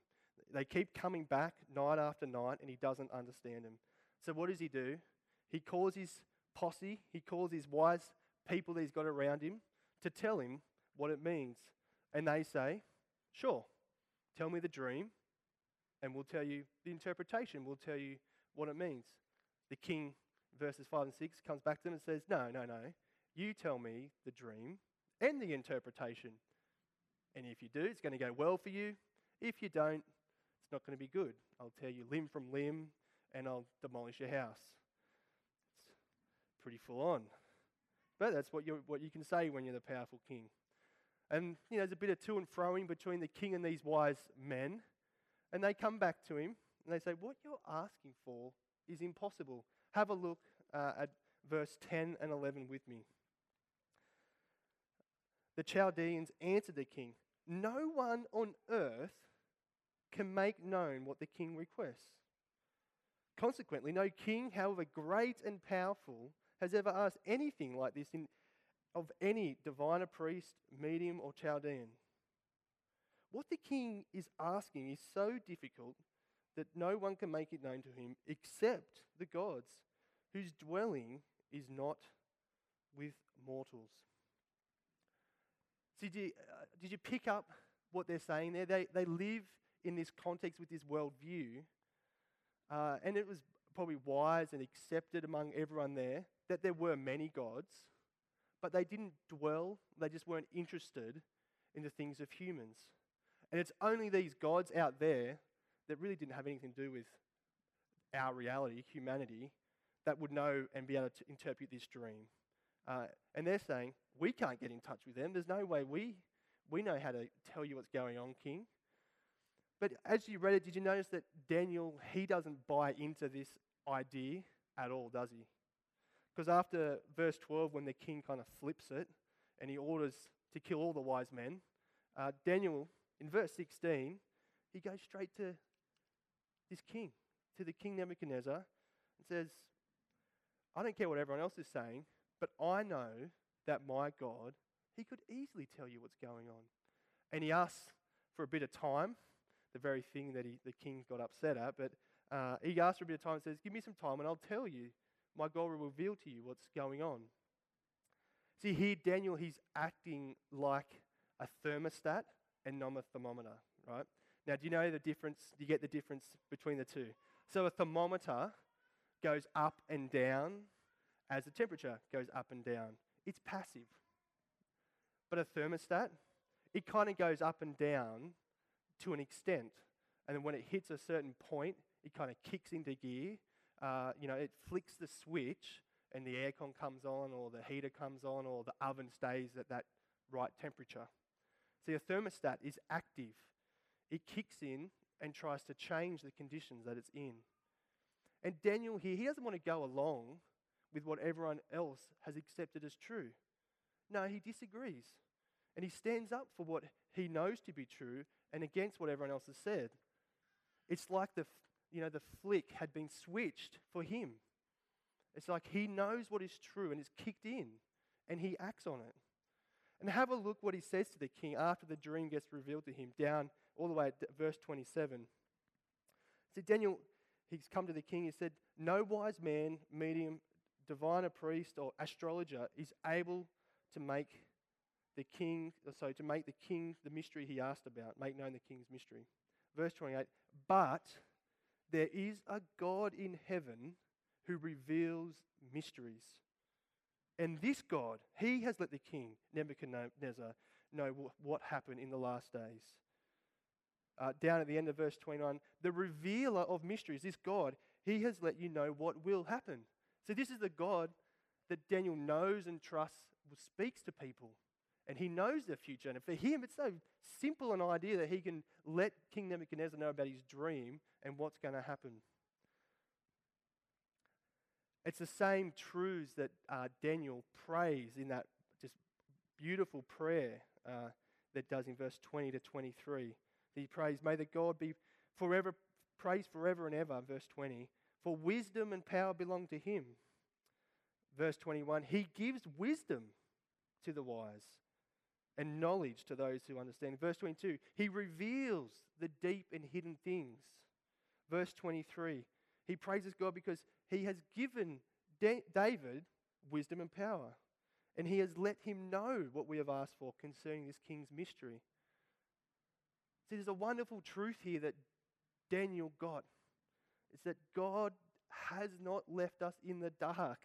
They 0.54 0.64
keep 0.64 0.94
coming 0.94 1.26
back 1.26 1.54
night 1.76 2.00
after 2.00 2.26
night, 2.26 2.60
and 2.62 2.70
he 2.70 2.78
doesn't 2.78 3.12
understand 3.12 3.66
them. 3.66 3.74
So, 4.26 4.32
what 4.32 4.50
does 4.50 4.60
he 4.60 4.70
do? 4.70 4.96
He 5.52 5.60
calls 5.60 5.94
his 5.96 6.22
posse, 6.56 7.02
he 7.12 7.20
calls 7.20 7.52
his 7.52 7.68
wise 7.70 8.14
people 8.50 8.74
that 8.76 8.82
he's 8.82 8.94
got 8.94 9.06
around 9.06 9.42
him 9.42 9.56
to 10.04 10.10
tell 10.10 10.40
him 10.40 10.62
what 10.96 11.12
it 11.12 11.22
means. 11.22 11.58
And 12.14 12.30
they 12.30 12.44
say, 12.44 12.80
Sure, 13.34 13.66
tell 14.38 14.50
me 14.50 14.62
the 14.62 14.70
dream, 14.70 15.08
and 16.02 16.16
we'll 16.16 16.24
tell 16.24 16.44
you 16.44 16.64
the 16.86 16.92
interpretation. 16.92 17.66
We'll 17.66 17.76
tell 17.76 17.98
you 17.98 18.16
what 18.56 18.70
it 18.70 18.78
means. 18.78 19.04
The 19.70 19.76
king, 19.76 20.14
verses 20.58 20.86
5 20.90 21.02
and 21.02 21.14
6, 21.14 21.42
comes 21.46 21.62
back 21.62 21.80
to 21.80 21.84
them 21.84 21.94
and 21.94 22.02
says, 22.02 22.22
No, 22.30 22.48
no, 22.54 22.64
no. 22.64 22.94
You 23.36 23.54
tell 23.54 23.80
me 23.80 24.12
the 24.24 24.32
dream 24.32 24.78
and 25.20 25.42
the 25.42 25.52
interpretation. 25.54 26.32
And 27.36 27.46
if 27.46 27.62
you 27.62 27.70
do, 27.74 27.82
it's 27.82 28.02
going 28.02 28.14
to 28.14 28.18
go 28.18 28.32
well 28.36 28.58
for 28.58 28.70
you. 28.70 28.94
If 29.42 29.62
you 29.62 29.70
don't, 29.70 30.04
it's 30.64 30.72
not 30.72 30.86
going 30.86 30.98
to 30.98 31.00
be 31.00 31.10
good. 31.14 31.34
I'll 31.60 31.72
tear 31.80 31.90
you 31.90 32.06
limb 32.10 32.30
from 32.32 32.52
limb 32.52 32.88
and 33.34 33.48
I'll 33.48 33.66
demolish 33.82 34.20
your 34.20 34.30
house. 34.30 34.60
It's 36.50 36.58
pretty 36.64 36.80
full 36.86 37.02
on. 37.02 37.22
But 38.20 38.34
that's 38.34 38.52
what, 38.54 38.66
you 38.66 38.80
what 38.88 39.02
you 39.02 39.10
can 39.10 39.24
say 39.24 39.50
when 39.50 39.66
you're 39.66 39.74
the 39.74 39.82
powerful 39.82 40.20
king. 40.28 40.46
And 41.30 41.58
you 41.70 41.78
know, 41.78 41.82
there's 41.82 41.92
a 41.92 41.98
bit 41.98 42.10
of 42.10 42.20
to 42.26 42.38
and 42.38 42.48
froing 42.50 42.88
between 42.88 43.20
the 43.20 43.28
king 43.28 43.54
and 43.54 43.64
these 43.64 43.84
wise 43.84 44.18
men. 44.42 44.82
And 45.52 45.64
they 45.64 45.74
come 45.74 46.00
back 46.00 46.18
to 46.28 46.38
him 46.38 46.56
and 46.86 46.94
they 46.94 47.00
say, 47.00 47.12
What 47.20 47.36
you're 47.44 47.60
asking 47.68 48.12
for 48.24 48.52
is 48.88 49.02
impossible. 49.02 49.66
Have 49.92 50.10
a 50.10 50.14
look 50.14 50.40
uh, 50.74 50.92
at 51.00 51.10
verse 51.50 51.78
10 51.90 52.18
and 52.22 52.32
11 52.32 52.68
with 52.70 52.88
me. 52.88 53.06
The 55.58 55.64
Chaldeans 55.64 56.32
answered 56.42 56.76
the 56.76 56.86
king, 56.86 57.14
No 57.48 57.90
one 57.94 58.26
on 58.32 58.54
earth 58.70 59.12
can 60.12 60.34
make 60.34 60.64
known 60.64 61.06
what 61.06 61.20
the 61.20 61.26
king 61.26 61.56
requests. 61.56 62.08
Consequently, 63.38 63.92
no 63.92 64.10
king, 64.10 64.52
however 64.56 64.86
great 64.86 65.38
and 65.46 65.64
powerful, 65.66 66.32
has 66.62 66.74
ever 66.74 66.90
asked 66.90 67.18
anything 67.28 67.78
like 67.78 67.94
this 67.94 68.08
in, 68.14 68.28
of 68.96 69.12
any 69.22 69.58
diviner 69.64 70.06
priest, 70.06 70.56
medium, 70.80 71.20
or 71.20 71.34
Chaldean. 71.34 71.90
What 73.32 73.48
the 73.50 73.58
king 73.58 74.06
is 74.14 74.30
asking 74.40 74.92
is 74.92 75.00
so 75.14 75.34
difficult 75.46 75.96
that 76.56 76.68
no 76.74 76.98
one 76.98 77.18
can 77.18 77.30
make 77.30 77.52
it 77.52 77.62
known 77.62 77.82
to 77.82 77.90
him 77.90 78.16
except 78.26 79.02
the 79.20 79.26
gods, 79.26 79.74
whose 80.34 80.54
dwelling 80.54 81.20
is 81.52 81.66
not 81.70 81.98
with 82.98 83.14
mortals. 83.46 83.90
See, 86.00 86.10
did 86.10 86.16
you, 86.16 86.32
uh, 86.52 86.66
did 86.82 86.92
you 86.92 86.98
pick 86.98 87.28
up 87.28 87.46
what 87.92 88.08
they're 88.08 88.20
saying 88.20 88.54
there? 88.54 88.66
They, 88.66 88.88
they 88.94 89.06
live 89.06 89.44
in 89.84 89.96
this 89.96 90.12
context 90.24 90.60
with 90.60 90.70
this 90.70 90.82
worldview, 90.84 91.64
uh, 92.72 92.98
and 93.04 93.16
it 93.16 93.28
was 93.28 93.40
probably 93.76 93.98
wise 94.06 94.54
and 94.54 94.62
accepted 94.62 95.24
among 95.24 95.52
everyone 95.56 95.96
there 95.96 96.24
that 96.50 96.64
there 96.64 96.74
were 96.74 96.96
many 96.96 97.30
gods, 97.36 97.72
but 98.62 98.72
they 98.72 98.84
didn't 98.84 99.14
dwell, 99.30 99.78
they 100.00 100.10
just 100.10 100.28
weren't 100.28 100.48
interested 100.54 101.22
in 101.76 101.84
the 101.84 101.90
things 101.90 102.20
of 102.20 102.32
humans. 102.32 102.78
And 103.52 103.60
it's 103.60 103.72
only 103.82 104.10
these 104.10 104.34
gods 104.34 104.72
out 104.76 105.00
there 105.00 105.38
that 105.88 106.00
really 106.00 106.16
didn't 106.16 106.34
have 106.34 106.48
anything 106.48 106.72
to 106.74 106.82
do 106.82 106.92
with 106.92 107.06
our 108.14 108.34
reality, 108.34 108.84
humanity, 108.92 109.52
that 110.06 110.20
would 110.20 110.32
know 110.32 110.66
and 110.74 110.88
be 110.88 110.96
able 110.96 111.10
to 111.10 111.24
interpret 111.30 111.70
this 111.72 111.86
dream. 111.88 112.28
Uh, 112.88 113.06
and 113.34 113.46
they're 113.46 113.60
saying, 113.60 113.94
we 114.20 114.32
can't 114.32 114.60
get 114.60 114.72
in 114.72 114.80
touch 114.80 115.00
with 115.06 115.16
them. 115.16 115.32
There's 115.34 115.48
no 115.48 115.66
way 115.66 115.84
we, 115.84 116.16
we 116.70 116.82
know 116.82 116.98
how 117.02 117.12
to 117.12 117.28
tell 117.54 117.66
you 117.66 117.76
what's 117.76 117.90
going 117.90 118.18
on, 118.18 118.36
King. 118.44 118.66
But 119.82 119.94
as 120.06 120.28
you 120.28 120.40
read 120.40 120.54
it, 120.54 120.66
did 120.66 120.76
you 120.76 120.82
notice 120.82 121.08
that 121.08 121.24
Daniel, 121.50 121.96
he 122.14 122.26
doesn't 122.26 122.66
buy 122.68 122.94
into 122.98 123.28
this 123.28 123.50
idea 123.88 124.42
at 124.78 124.92
all, 124.92 125.10
does 125.10 125.30
he? 125.32 125.46
Because 126.34 126.50
after 126.50 127.00
verse 127.16 127.38
12, 127.40 127.74
when 127.74 127.86
the 127.86 127.94
king 127.94 128.24
kind 128.26 128.40
of 128.40 128.46
flips 128.60 128.92
it 128.92 129.08
and 129.60 129.70
he 129.70 129.78
orders 129.78 130.16
to 130.54 130.60
kill 130.60 130.80
all 130.80 130.94
the 130.94 131.02
wise 131.02 131.32
men, 131.34 131.60
uh, 132.18 132.32
Daniel, 132.46 132.90
in 133.20 133.30
verse 133.30 133.52
16, 133.56 134.18
he 134.74 134.80
goes 134.80 135.02
straight 135.02 135.30
to 135.38 135.54
this 136.70 136.82
king, 136.82 137.12
to 137.58 137.64
the 137.64 137.74
king 137.74 137.96
Nebuchadnezzar, 137.96 138.56
and 138.56 139.28
says, 139.28 139.48
I 140.76 140.84
don't 140.84 140.98
care 140.98 141.08
what 141.08 141.18
everyone 141.18 141.42
else 141.42 141.58
is 141.58 141.68
saying, 141.72 142.04
but 142.40 142.50
I 142.64 142.84
know 142.84 143.10
that 143.68 143.82
my 143.88 144.12
God, 144.20 144.54
he 144.96 145.04
could 145.04 145.20
easily 145.30 145.68
tell 145.76 145.88
you 145.88 146.02
what's 146.02 146.18
going 146.22 146.48
on. 146.48 146.64
And 147.32 147.44
he 147.44 147.52
asks 147.52 147.92
for 148.36 148.44
a 148.44 148.48
bit 148.48 148.64
of 148.64 148.72
time, 148.72 149.16
the 149.74 149.80
very 149.80 150.02
thing 150.02 150.34
that 150.34 150.46
he, 150.46 150.58
the 150.66 150.72
king 150.72 151.04
got 151.10 151.20
upset 151.20 151.58
at, 151.58 151.76
but 151.78 151.92
uh, 152.32 152.56
he 152.62 152.80
asks 152.80 153.00
for 153.00 153.06
a 153.06 153.08
bit 153.08 153.16
of 153.16 153.24
time 153.24 153.34
and 153.34 153.44
says, 153.44 153.58
Give 153.64 153.74
me 153.74 153.82
some 153.82 153.94
time 153.94 154.20
and 154.20 154.28
I'll 154.28 154.40
tell 154.48 154.68
you. 154.68 154.90
My 155.38 155.48
God 155.48 155.64
will 155.64 155.70
reveal 155.72 156.16
to 156.24 156.30
you 156.30 156.42
what's 156.44 156.70
going 156.74 157.02
on. 157.02 157.20
See, 158.62 158.74
here, 158.74 158.96
Daniel, 158.96 159.36
he's 159.36 159.60
acting 159.76 160.36
like 160.50 161.02
a 161.42 161.48
thermostat 161.66 162.24
and 162.66 162.80
not 162.80 162.94
a 162.98 163.04
thermometer, 163.12 163.58
right? 163.86 164.06
Now, 164.48 164.56
do 164.56 164.64
you 164.64 164.70
know 164.70 164.90
the 164.90 165.00
difference? 165.00 165.40
Do 165.58 165.64
you 165.64 165.68
get 165.68 165.82
the 165.82 165.90
difference 165.90 166.24
between 166.50 166.78
the 166.78 166.86
two? 166.86 167.08
So, 167.52 167.66
a 167.66 167.70
thermometer 167.70 168.52
goes 169.22 169.46
up 169.56 169.82
and 169.90 170.10
down 170.10 170.62
as 171.30 171.46
the 171.46 171.52
temperature 171.52 172.00
goes 172.12 172.28
up 172.36 172.48
and 172.52 172.64
down. 172.64 172.98
It's 173.26 173.40
passive. 173.46 173.88
But 175.30 175.40
a 175.40 175.46
thermostat, 175.58 176.10
it 176.74 176.86
kind 176.86 177.10
of 177.10 177.18
goes 177.18 177.42
up 177.42 177.62
and 177.62 177.78
down 177.78 178.32
to 179.02 179.14
an 179.14 179.20
extent. 179.20 179.72
And 180.28 180.36
then 180.36 180.44
when 180.44 180.56
it 180.56 180.66
hits 180.70 180.90
a 180.90 180.98
certain 180.98 181.34
point, 181.50 181.76
it 182.04 182.14
kind 182.14 182.30
of 182.30 182.38
kicks 182.50 182.72
into 182.72 182.94
gear. 182.96 183.38
Uh, 183.82 184.12
you 184.20 184.28
know, 184.28 184.36
it 184.36 184.52
flicks 184.70 184.94
the 185.00 185.08
switch 185.08 185.82
and 186.14 186.26
the 186.26 186.36
aircon 186.36 186.74
comes 186.80 187.04
on 187.06 187.32
or 187.34 187.50
the 187.50 187.62
heater 187.68 187.90
comes 187.90 188.24
on 188.24 188.46
or 188.46 188.64
the 188.64 188.74
oven 188.86 189.10
stays 189.10 189.50
at 189.60 189.68
that 189.70 189.86
right 190.32 190.52
temperature. 190.60 191.08
See, 191.86 191.94
a 191.94 192.00
thermostat 192.00 192.58
is 192.64 192.80
active. 192.90 193.34
It 194.10 194.22
kicks 194.26 194.58
in 194.62 194.90
and 195.22 195.34
tries 195.34 195.64
to 195.64 195.74
change 195.74 196.22
the 196.22 196.32
conditions 196.32 196.86
that 196.86 196.98
it's 196.98 197.12
in. 197.14 197.34
And 198.44 198.62
Daniel 198.64 198.98
here, 198.98 199.16
he 199.16 199.26
doesn't 199.26 199.44
want 199.44 199.56
to 199.56 199.62
go 199.70 199.84
along 199.84 200.38
with 200.96 201.06
what 201.06 201.20
everyone 201.20 201.60
else 201.72 202.00
has 202.26 202.38
accepted 202.38 202.84
as 202.84 202.96
true. 202.96 203.28
No, 204.10 204.24
he 204.24 204.40
disagrees. 204.40 205.06
And 205.76 205.84
he 205.84 205.92
stands 205.92 206.32
up 206.32 206.48
for 206.56 206.66
what 206.66 206.86
he 207.14 207.28
knows 207.28 207.60
to 207.66 207.74
be 207.74 207.86
true 207.86 208.24
and 208.54 208.64
against 208.64 209.00
what 209.00 209.10
everyone 209.10 209.32
else 209.32 209.44
has 209.48 209.58
said. 209.62 209.90
It's 210.88 211.08
like 211.10 211.30
the, 211.36 211.46
you 211.92 212.02
know, 212.02 212.10
the 212.10 212.22
flick 212.42 212.72
had 212.74 212.94
been 212.94 213.10
switched 213.10 213.80
for 213.92 214.02
him. 214.02 214.32
It's 215.36 215.50
like 215.50 215.68
he 215.70 215.86
knows 215.86 216.28
what 216.30 216.42
is 216.42 216.58
true 216.74 216.92
and 216.92 217.00
it's 217.00 217.12
kicked 217.18 217.46
in 217.46 217.68
and 218.30 218.40
he 218.40 218.56
acts 218.60 218.88
on 218.88 219.02
it. 219.02 219.16
And 220.00 220.10
have 220.10 220.30
a 220.30 220.36
look 220.36 220.58
what 220.62 220.74
he 220.74 220.82
says 220.82 221.10
to 221.10 221.20
the 221.20 221.28
king 221.28 221.56
after 221.56 221.86
the 221.86 221.96
dream 221.98 222.30
gets 222.30 222.54
revealed 222.54 222.86
to 222.86 222.94
him, 222.94 223.10
down 223.20 223.50
all 223.76 223.88
the 223.88 223.94
way 223.94 224.08
at 224.08 224.16
verse 224.38 224.58
27. 224.66 225.22
So 226.54 226.62
Daniel, 226.62 227.00
he's 227.50 227.68
come 227.74 227.88
to 227.88 227.94
the 227.94 228.02
king, 228.02 228.24
he 228.24 228.32
said, 228.32 228.52
No 228.78 229.04
wise 229.04 229.42
man, 229.42 229.80
medium, 229.92 230.40
diviner 230.88 231.30
priest, 231.30 231.78
or 231.78 231.92
astrologer 232.00 232.68
is 232.76 232.94
able 233.06 233.48
to 233.94 234.00
make 234.00 234.40
the 235.16 235.26
king, 235.38 235.74
so 236.00 236.12
to 236.12 236.24
make 236.24 236.46
the 236.46 236.54
king 236.68 236.96
the 237.04 237.10
mystery 237.10 237.46
he 237.46 237.60
asked 237.60 237.88
about, 237.88 238.20
make 238.20 238.38
known 238.38 238.54
the 238.54 238.60
king's 238.60 238.88
mystery. 238.92 239.26
Verse 239.76 239.94
28 239.94 240.26
But 240.68 241.02
there 241.92 242.10
is 242.14 242.38
a 242.48 242.62
God 242.80 243.14
in 243.14 243.40
heaven 243.48 243.94
who 244.48 244.58
reveals 244.58 245.36
mysteries. 245.74 246.42
And 247.38 247.60
this 247.62 247.82
God, 247.82 248.20
he 248.40 248.62
has 248.64 248.80
let 248.80 248.92
the 248.92 249.00
king, 249.00 249.32
Nebuchadnezzar, 249.54 250.56
know 250.94 251.32
what 251.42 251.62
happened 251.70 252.00
in 252.00 252.10
the 252.10 252.18
last 252.18 252.52
days. 252.54 252.82
Uh, 254.18 254.32
down 254.42 254.62
at 254.62 254.68
the 254.68 254.78
end 254.78 254.88
of 254.88 254.96
verse 254.96 255.18
29, 255.18 255.60
the 255.82 255.92
revealer 255.92 256.62
of 256.62 256.84
mysteries, 256.86 257.24
this 257.24 257.36
God, 257.36 257.76
he 258.06 258.22
has 258.24 258.42
let 258.42 258.58
you 258.58 258.70
know 258.70 258.96
what 258.98 259.26
will 259.26 259.44
happen. 259.44 259.80
So, 260.28 260.34
this 260.34 260.50
is 260.50 260.60
the 260.60 260.70
God 260.70 261.10
that 261.70 261.80
Daniel 261.90 262.16
knows 262.16 262.68
and 262.68 262.82
trusts, 262.82 263.20
speaks 263.58 264.02
to 264.04 264.12
people, 264.12 264.52
and 265.08 265.18
he 265.18 265.28
knows 265.28 265.66
their 265.66 265.78
future. 265.78 266.10
And 266.10 266.24
for 266.24 266.34
him, 266.34 266.64
it's 266.64 266.76
so 266.76 266.92
simple 267.40 267.74
an 267.74 267.82
idea 267.82 268.18
that 268.18 268.30
he 268.30 268.42
can 268.42 268.64
let 268.86 269.14
King 269.34 269.50
Nebuchadnezzar 269.50 270.00
know 270.00 270.10
about 270.10 270.28
his 270.28 270.44
dream 270.50 271.00
and 271.24 271.38
what's 271.38 271.58
going 271.58 271.76
to 271.76 271.82
happen. 271.82 272.12
It's 275.06 275.20
the 275.20 275.28
same 275.28 275.74
truths 275.78 276.34
that 276.38 276.50
uh, 276.68 276.88
Daniel 277.04 277.44
prays 277.68 278.18
in 278.20 278.30
that 278.30 278.46
just 278.82 278.96
beautiful 279.62 280.04
prayer 280.18 280.62
uh, 280.88 281.10
that 281.54 281.70
does 281.70 281.88
in 281.88 281.96
verse 281.96 282.20
20 282.24 282.52
to 282.52 282.60
23. 282.60 283.36
He 283.76 283.88
prays, 283.88 284.18
May 284.24 284.36
the 284.36 284.46
God 284.46 284.80
be 284.80 284.94
forever, 285.38 285.76
praised 286.18 286.50
forever 286.52 286.88
and 286.88 286.96
ever, 286.96 287.22
verse 287.28 287.46
20. 287.54 287.88
For 288.26 288.36
wisdom 288.36 288.92
and 288.92 289.06
power 289.06 289.36
belong 289.36 289.68
to 289.68 289.78
him. 289.78 290.04
Verse 291.38 291.58
21 291.58 292.04
He 292.10 292.28
gives 292.36 292.64
wisdom 292.78 293.26
to 294.04 294.12
the 294.12 294.24
wise 294.24 294.66
and 295.58 295.80
knowledge 295.80 296.26
to 296.26 296.36
those 296.36 296.62
who 296.68 296.80
understand. 296.80 297.20
Verse 297.22 297.38
22 297.38 297.78
He 297.96 298.10
reveals 298.10 298.92
the 299.22 299.30
deep 299.44 299.68
and 299.72 299.84
hidden 299.94 300.18
things. 300.24 300.58
Verse 301.52 301.72
23 301.74 302.46
He 302.88 302.96
praises 302.96 303.36
God 303.40 303.54
because 303.54 303.84
he 304.10 304.26
has 304.26 304.38
given 304.56 304.98
David 305.40 306.24
wisdom 306.72 307.02
and 307.02 307.14
power. 307.14 307.54
And 308.18 308.28
he 308.28 308.40
has 308.40 308.50
let 308.56 308.78
him 308.84 309.10
know 309.12 309.46
what 309.52 309.68
we 309.68 309.78
have 309.78 309.90
asked 309.90 310.16
for 310.18 310.34
concerning 310.40 310.88
this 310.88 311.02
king's 311.08 311.28
mystery. 311.36 311.82
See, 313.50 313.58
there's 313.58 313.68
a 313.68 313.74
wonderful 313.74 314.22
truth 314.22 314.56
here 314.62 314.80
that 314.80 314.96
Daniel 315.70 316.12
got. 316.18 316.46
That 317.44 317.58
God 317.76 318.14
has 318.72 318.92
not 319.04 319.24
left 319.28 319.62
us 319.62 319.76
in 319.88 320.00
the 320.00 320.12
dark. 320.20 320.60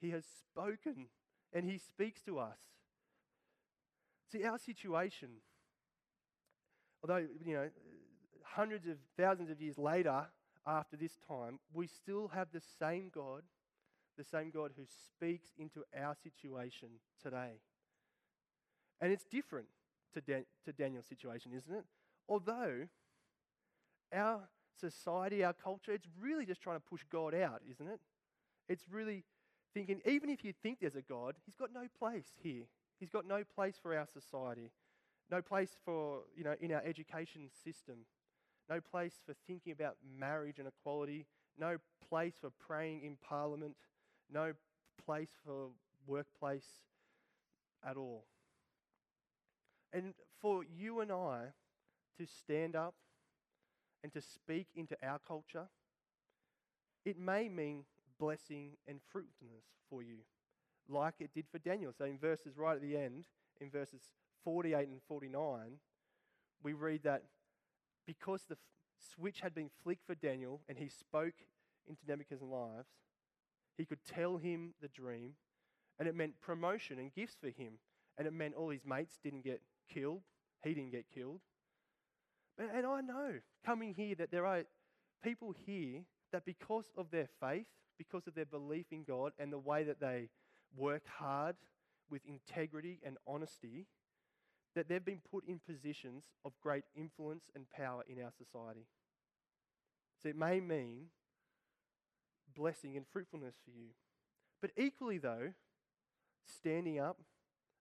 He 0.00 0.10
has 0.10 0.24
spoken 0.24 1.06
and 1.52 1.64
he 1.64 1.78
speaks 1.78 2.22
to 2.22 2.38
us. 2.38 2.58
See, 4.32 4.44
our 4.44 4.58
situation 4.58 5.30
although, 7.02 7.26
you 7.44 7.54
know, 7.54 7.68
hundreds 8.42 8.86
of 8.86 8.96
thousands 9.16 9.50
of 9.50 9.60
years 9.60 9.78
later, 9.78 10.26
after 10.66 10.96
this 10.96 11.16
time, 11.26 11.58
we 11.72 11.86
still 11.86 12.28
have 12.28 12.48
the 12.52 12.60
same 12.78 13.10
God, 13.12 13.42
the 14.18 14.24
same 14.24 14.50
God 14.50 14.72
who 14.76 14.84
speaks 14.86 15.48
into 15.58 15.82
our 15.98 16.14
situation 16.22 16.88
today. 17.22 17.60
And 19.00 19.12
it's 19.12 19.24
different 19.24 19.68
to, 20.14 20.20
Dan- 20.20 20.44
to 20.66 20.72
Daniel's 20.72 21.06
situation, 21.06 21.52
isn't 21.56 21.74
it? 21.74 21.84
Although 22.28 22.88
our 24.12 24.48
society, 24.78 25.44
our 25.44 25.52
culture, 25.52 25.92
it's 25.92 26.06
really 26.20 26.46
just 26.46 26.60
trying 26.60 26.76
to 26.76 26.84
push 26.84 27.02
God 27.10 27.34
out, 27.34 27.62
isn't 27.70 27.88
it? 27.88 28.00
It's 28.68 28.84
really 28.90 29.24
thinking, 29.74 30.00
even 30.04 30.30
if 30.30 30.44
you 30.44 30.52
think 30.52 30.80
there's 30.80 30.96
a 30.96 31.02
God, 31.02 31.34
He's 31.44 31.56
got 31.56 31.72
no 31.72 31.86
place 31.98 32.26
here. 32.42 32.64
He's 32.98 33.10
got 33.10 33.26
no 33.26 33.42
place 33.44 33.76
for 33.82 33.96
our 33.96 34.06
society, 34.06 34.70
no 35.30 35.40
place 35.40 35.70
for, 35.84 36.20
you 36.36 36.44
know, 36.44 36.54
in 36.60 36.70
our 36.72 36.82
education 36.84 37.48
system, 37.64 38.00
no 38.68 38.80
place 38.80 39.14
for 39.24 39.34
thinking 39.46 39.72
about 39.72 39.96
marriage 40.18 40.58
and 40.58 40.68
equality, 40.68 41.26
no 41.58 41.78
place 42.08 42.34
for 42.40 42.50
praying 42.50 43.02
in 43.02 43.16
parliament, 43.16 43.76
no 44.30 44.52
place 45.04 45.30
for 45.44 45.68
workplace 46.06 46.66
at 47.84 47.96
all. 47.96 48.24
And 49.92 50.14
for 50.40 50.62
you 50.62 51.00
and 51.00 51.10
I 51.10 51.46
to 52.18 52.26
stand 52.26 52.76
up 52.76 52.94
and 54.02 54.12
to 54.12 54.20
speak 54.20 54.68
into 54.74 54.96
our 55.02 55.18
culture, 55.18 55.66
it 57.04 57.18
may 57.18 57.48
mean 57.48 57.84
blessing 58.18 58.72
and 58.86 59.00
fruitfulness 59.10 59.64
for 59.88 60.02
you, 60.02 60.18
like 60.88 61.14
it 61.20 61.30
did 61.34 61.46
for 61.50 61.58
Daniel. 61.58 61.92
So, 61.96 62.04
in 62.04 62.18
verses 62.18 62.56
right 62.56 62.76
at 62.76 62.82
the 62.82 62.96
end, 62.96 63.24
in 63.60 63.70
verses 63.70 64.02
48 64.44 64.88
and 64.88 65.00
49, 65.08 65.78
we 66.62 66.72
read 66.72 67.02
that 67.04 67.22
because 68.06 68.44
the 68.48 68.56
switch 69.14 69.40
had 69.40 69.54
been 69.54 69.70
flicked 69.82 70.06
for 70.06 70.14
Daniel 70.14 70.60
and 70.68 70.76
he 70.78 70.88
spoke 70.88 71.34
into 71.88 72.02
Nebuchadnezzar's 72.06 72.48
lives, 72.48 72.88
he 73.76 73.84
could 73.86 74.04
tell 74.04 74.36
him 74.36 74.74
the 74.82 74.88
dream, 74.88 75.32
and 75.98 76.06
it 76.06 76.14
meant 76.14 76.40
promotion 76.40 76.98
and 76.98 77.12
gifts 77.12 77.36
for 77.40 77.48
him. 77.48 77.74
And 78.18 78.26
it 78.26 78.34
meant 78.34 78.54
all 78.54 78.68
his 78.68 78.84
mates 78.84 79.18
didn't 79.22 79.44
get 79.44 79.62
killed, 79.88 80.20
he 80.62 80.74
didn't 80.74 80.92
get 80.92 81.06
killed. 81.14 81.40
And 82.60 82.86
I 82.86 83.00
know 83.00 83.32
coming 83.64 83.94
here 83.94 84.14
that 84.16 84.30
there 84.30 84.46
are 84.46 84.64
people 85.24 85.54
here 85.66 86.02
that 86.32 86.44
because 86.44 86.84
of 86.96 87.10
their 87.10 87.28
faith, 87.40 87.66
because 87.98 88.26
of 88.26 88.34
their 88.34 88.44
belief 88.44 88.86
in 88.90 89.02
God 89.02 89.32
and 89.38 89.52
the 89.52 89.58
way 89.58 89.82
that 89.84 90.00
they 90.00 90.28
work 90.76 91.02
hard 91.06 91.56
with 92.10 92.22
integrity 92.26 93.00
and 93.04 93.16
honesty, 93.26 93.86
that 94.74 94.88
they've 94.88 95.04
been 95.04 95.22
put 95.30 95.46
in 95.48 95.58
positions 95.58 96.24
of 96.44 96.52
great 96.62 96.84
influence 96.94 97.44
and 97.54 97.68
power 97.70 98.04
in 98.08 98.22
our 98.22 98.32
society. 98.36 98.86
So 100.22 100.28
it 100.28 100.36
may 100.36 100.60
mean 100.60 101.06
blessing 102.54 102.96
and 102.96 103.06
fruitfulness 103.10 103.54
for 103.64 103.70
you. 103.70 103.88
But 104.60 104.72
equally, 104.76 105.18
though, 105.18 105.54
standing 106.44 106.98
up 106.98 107.18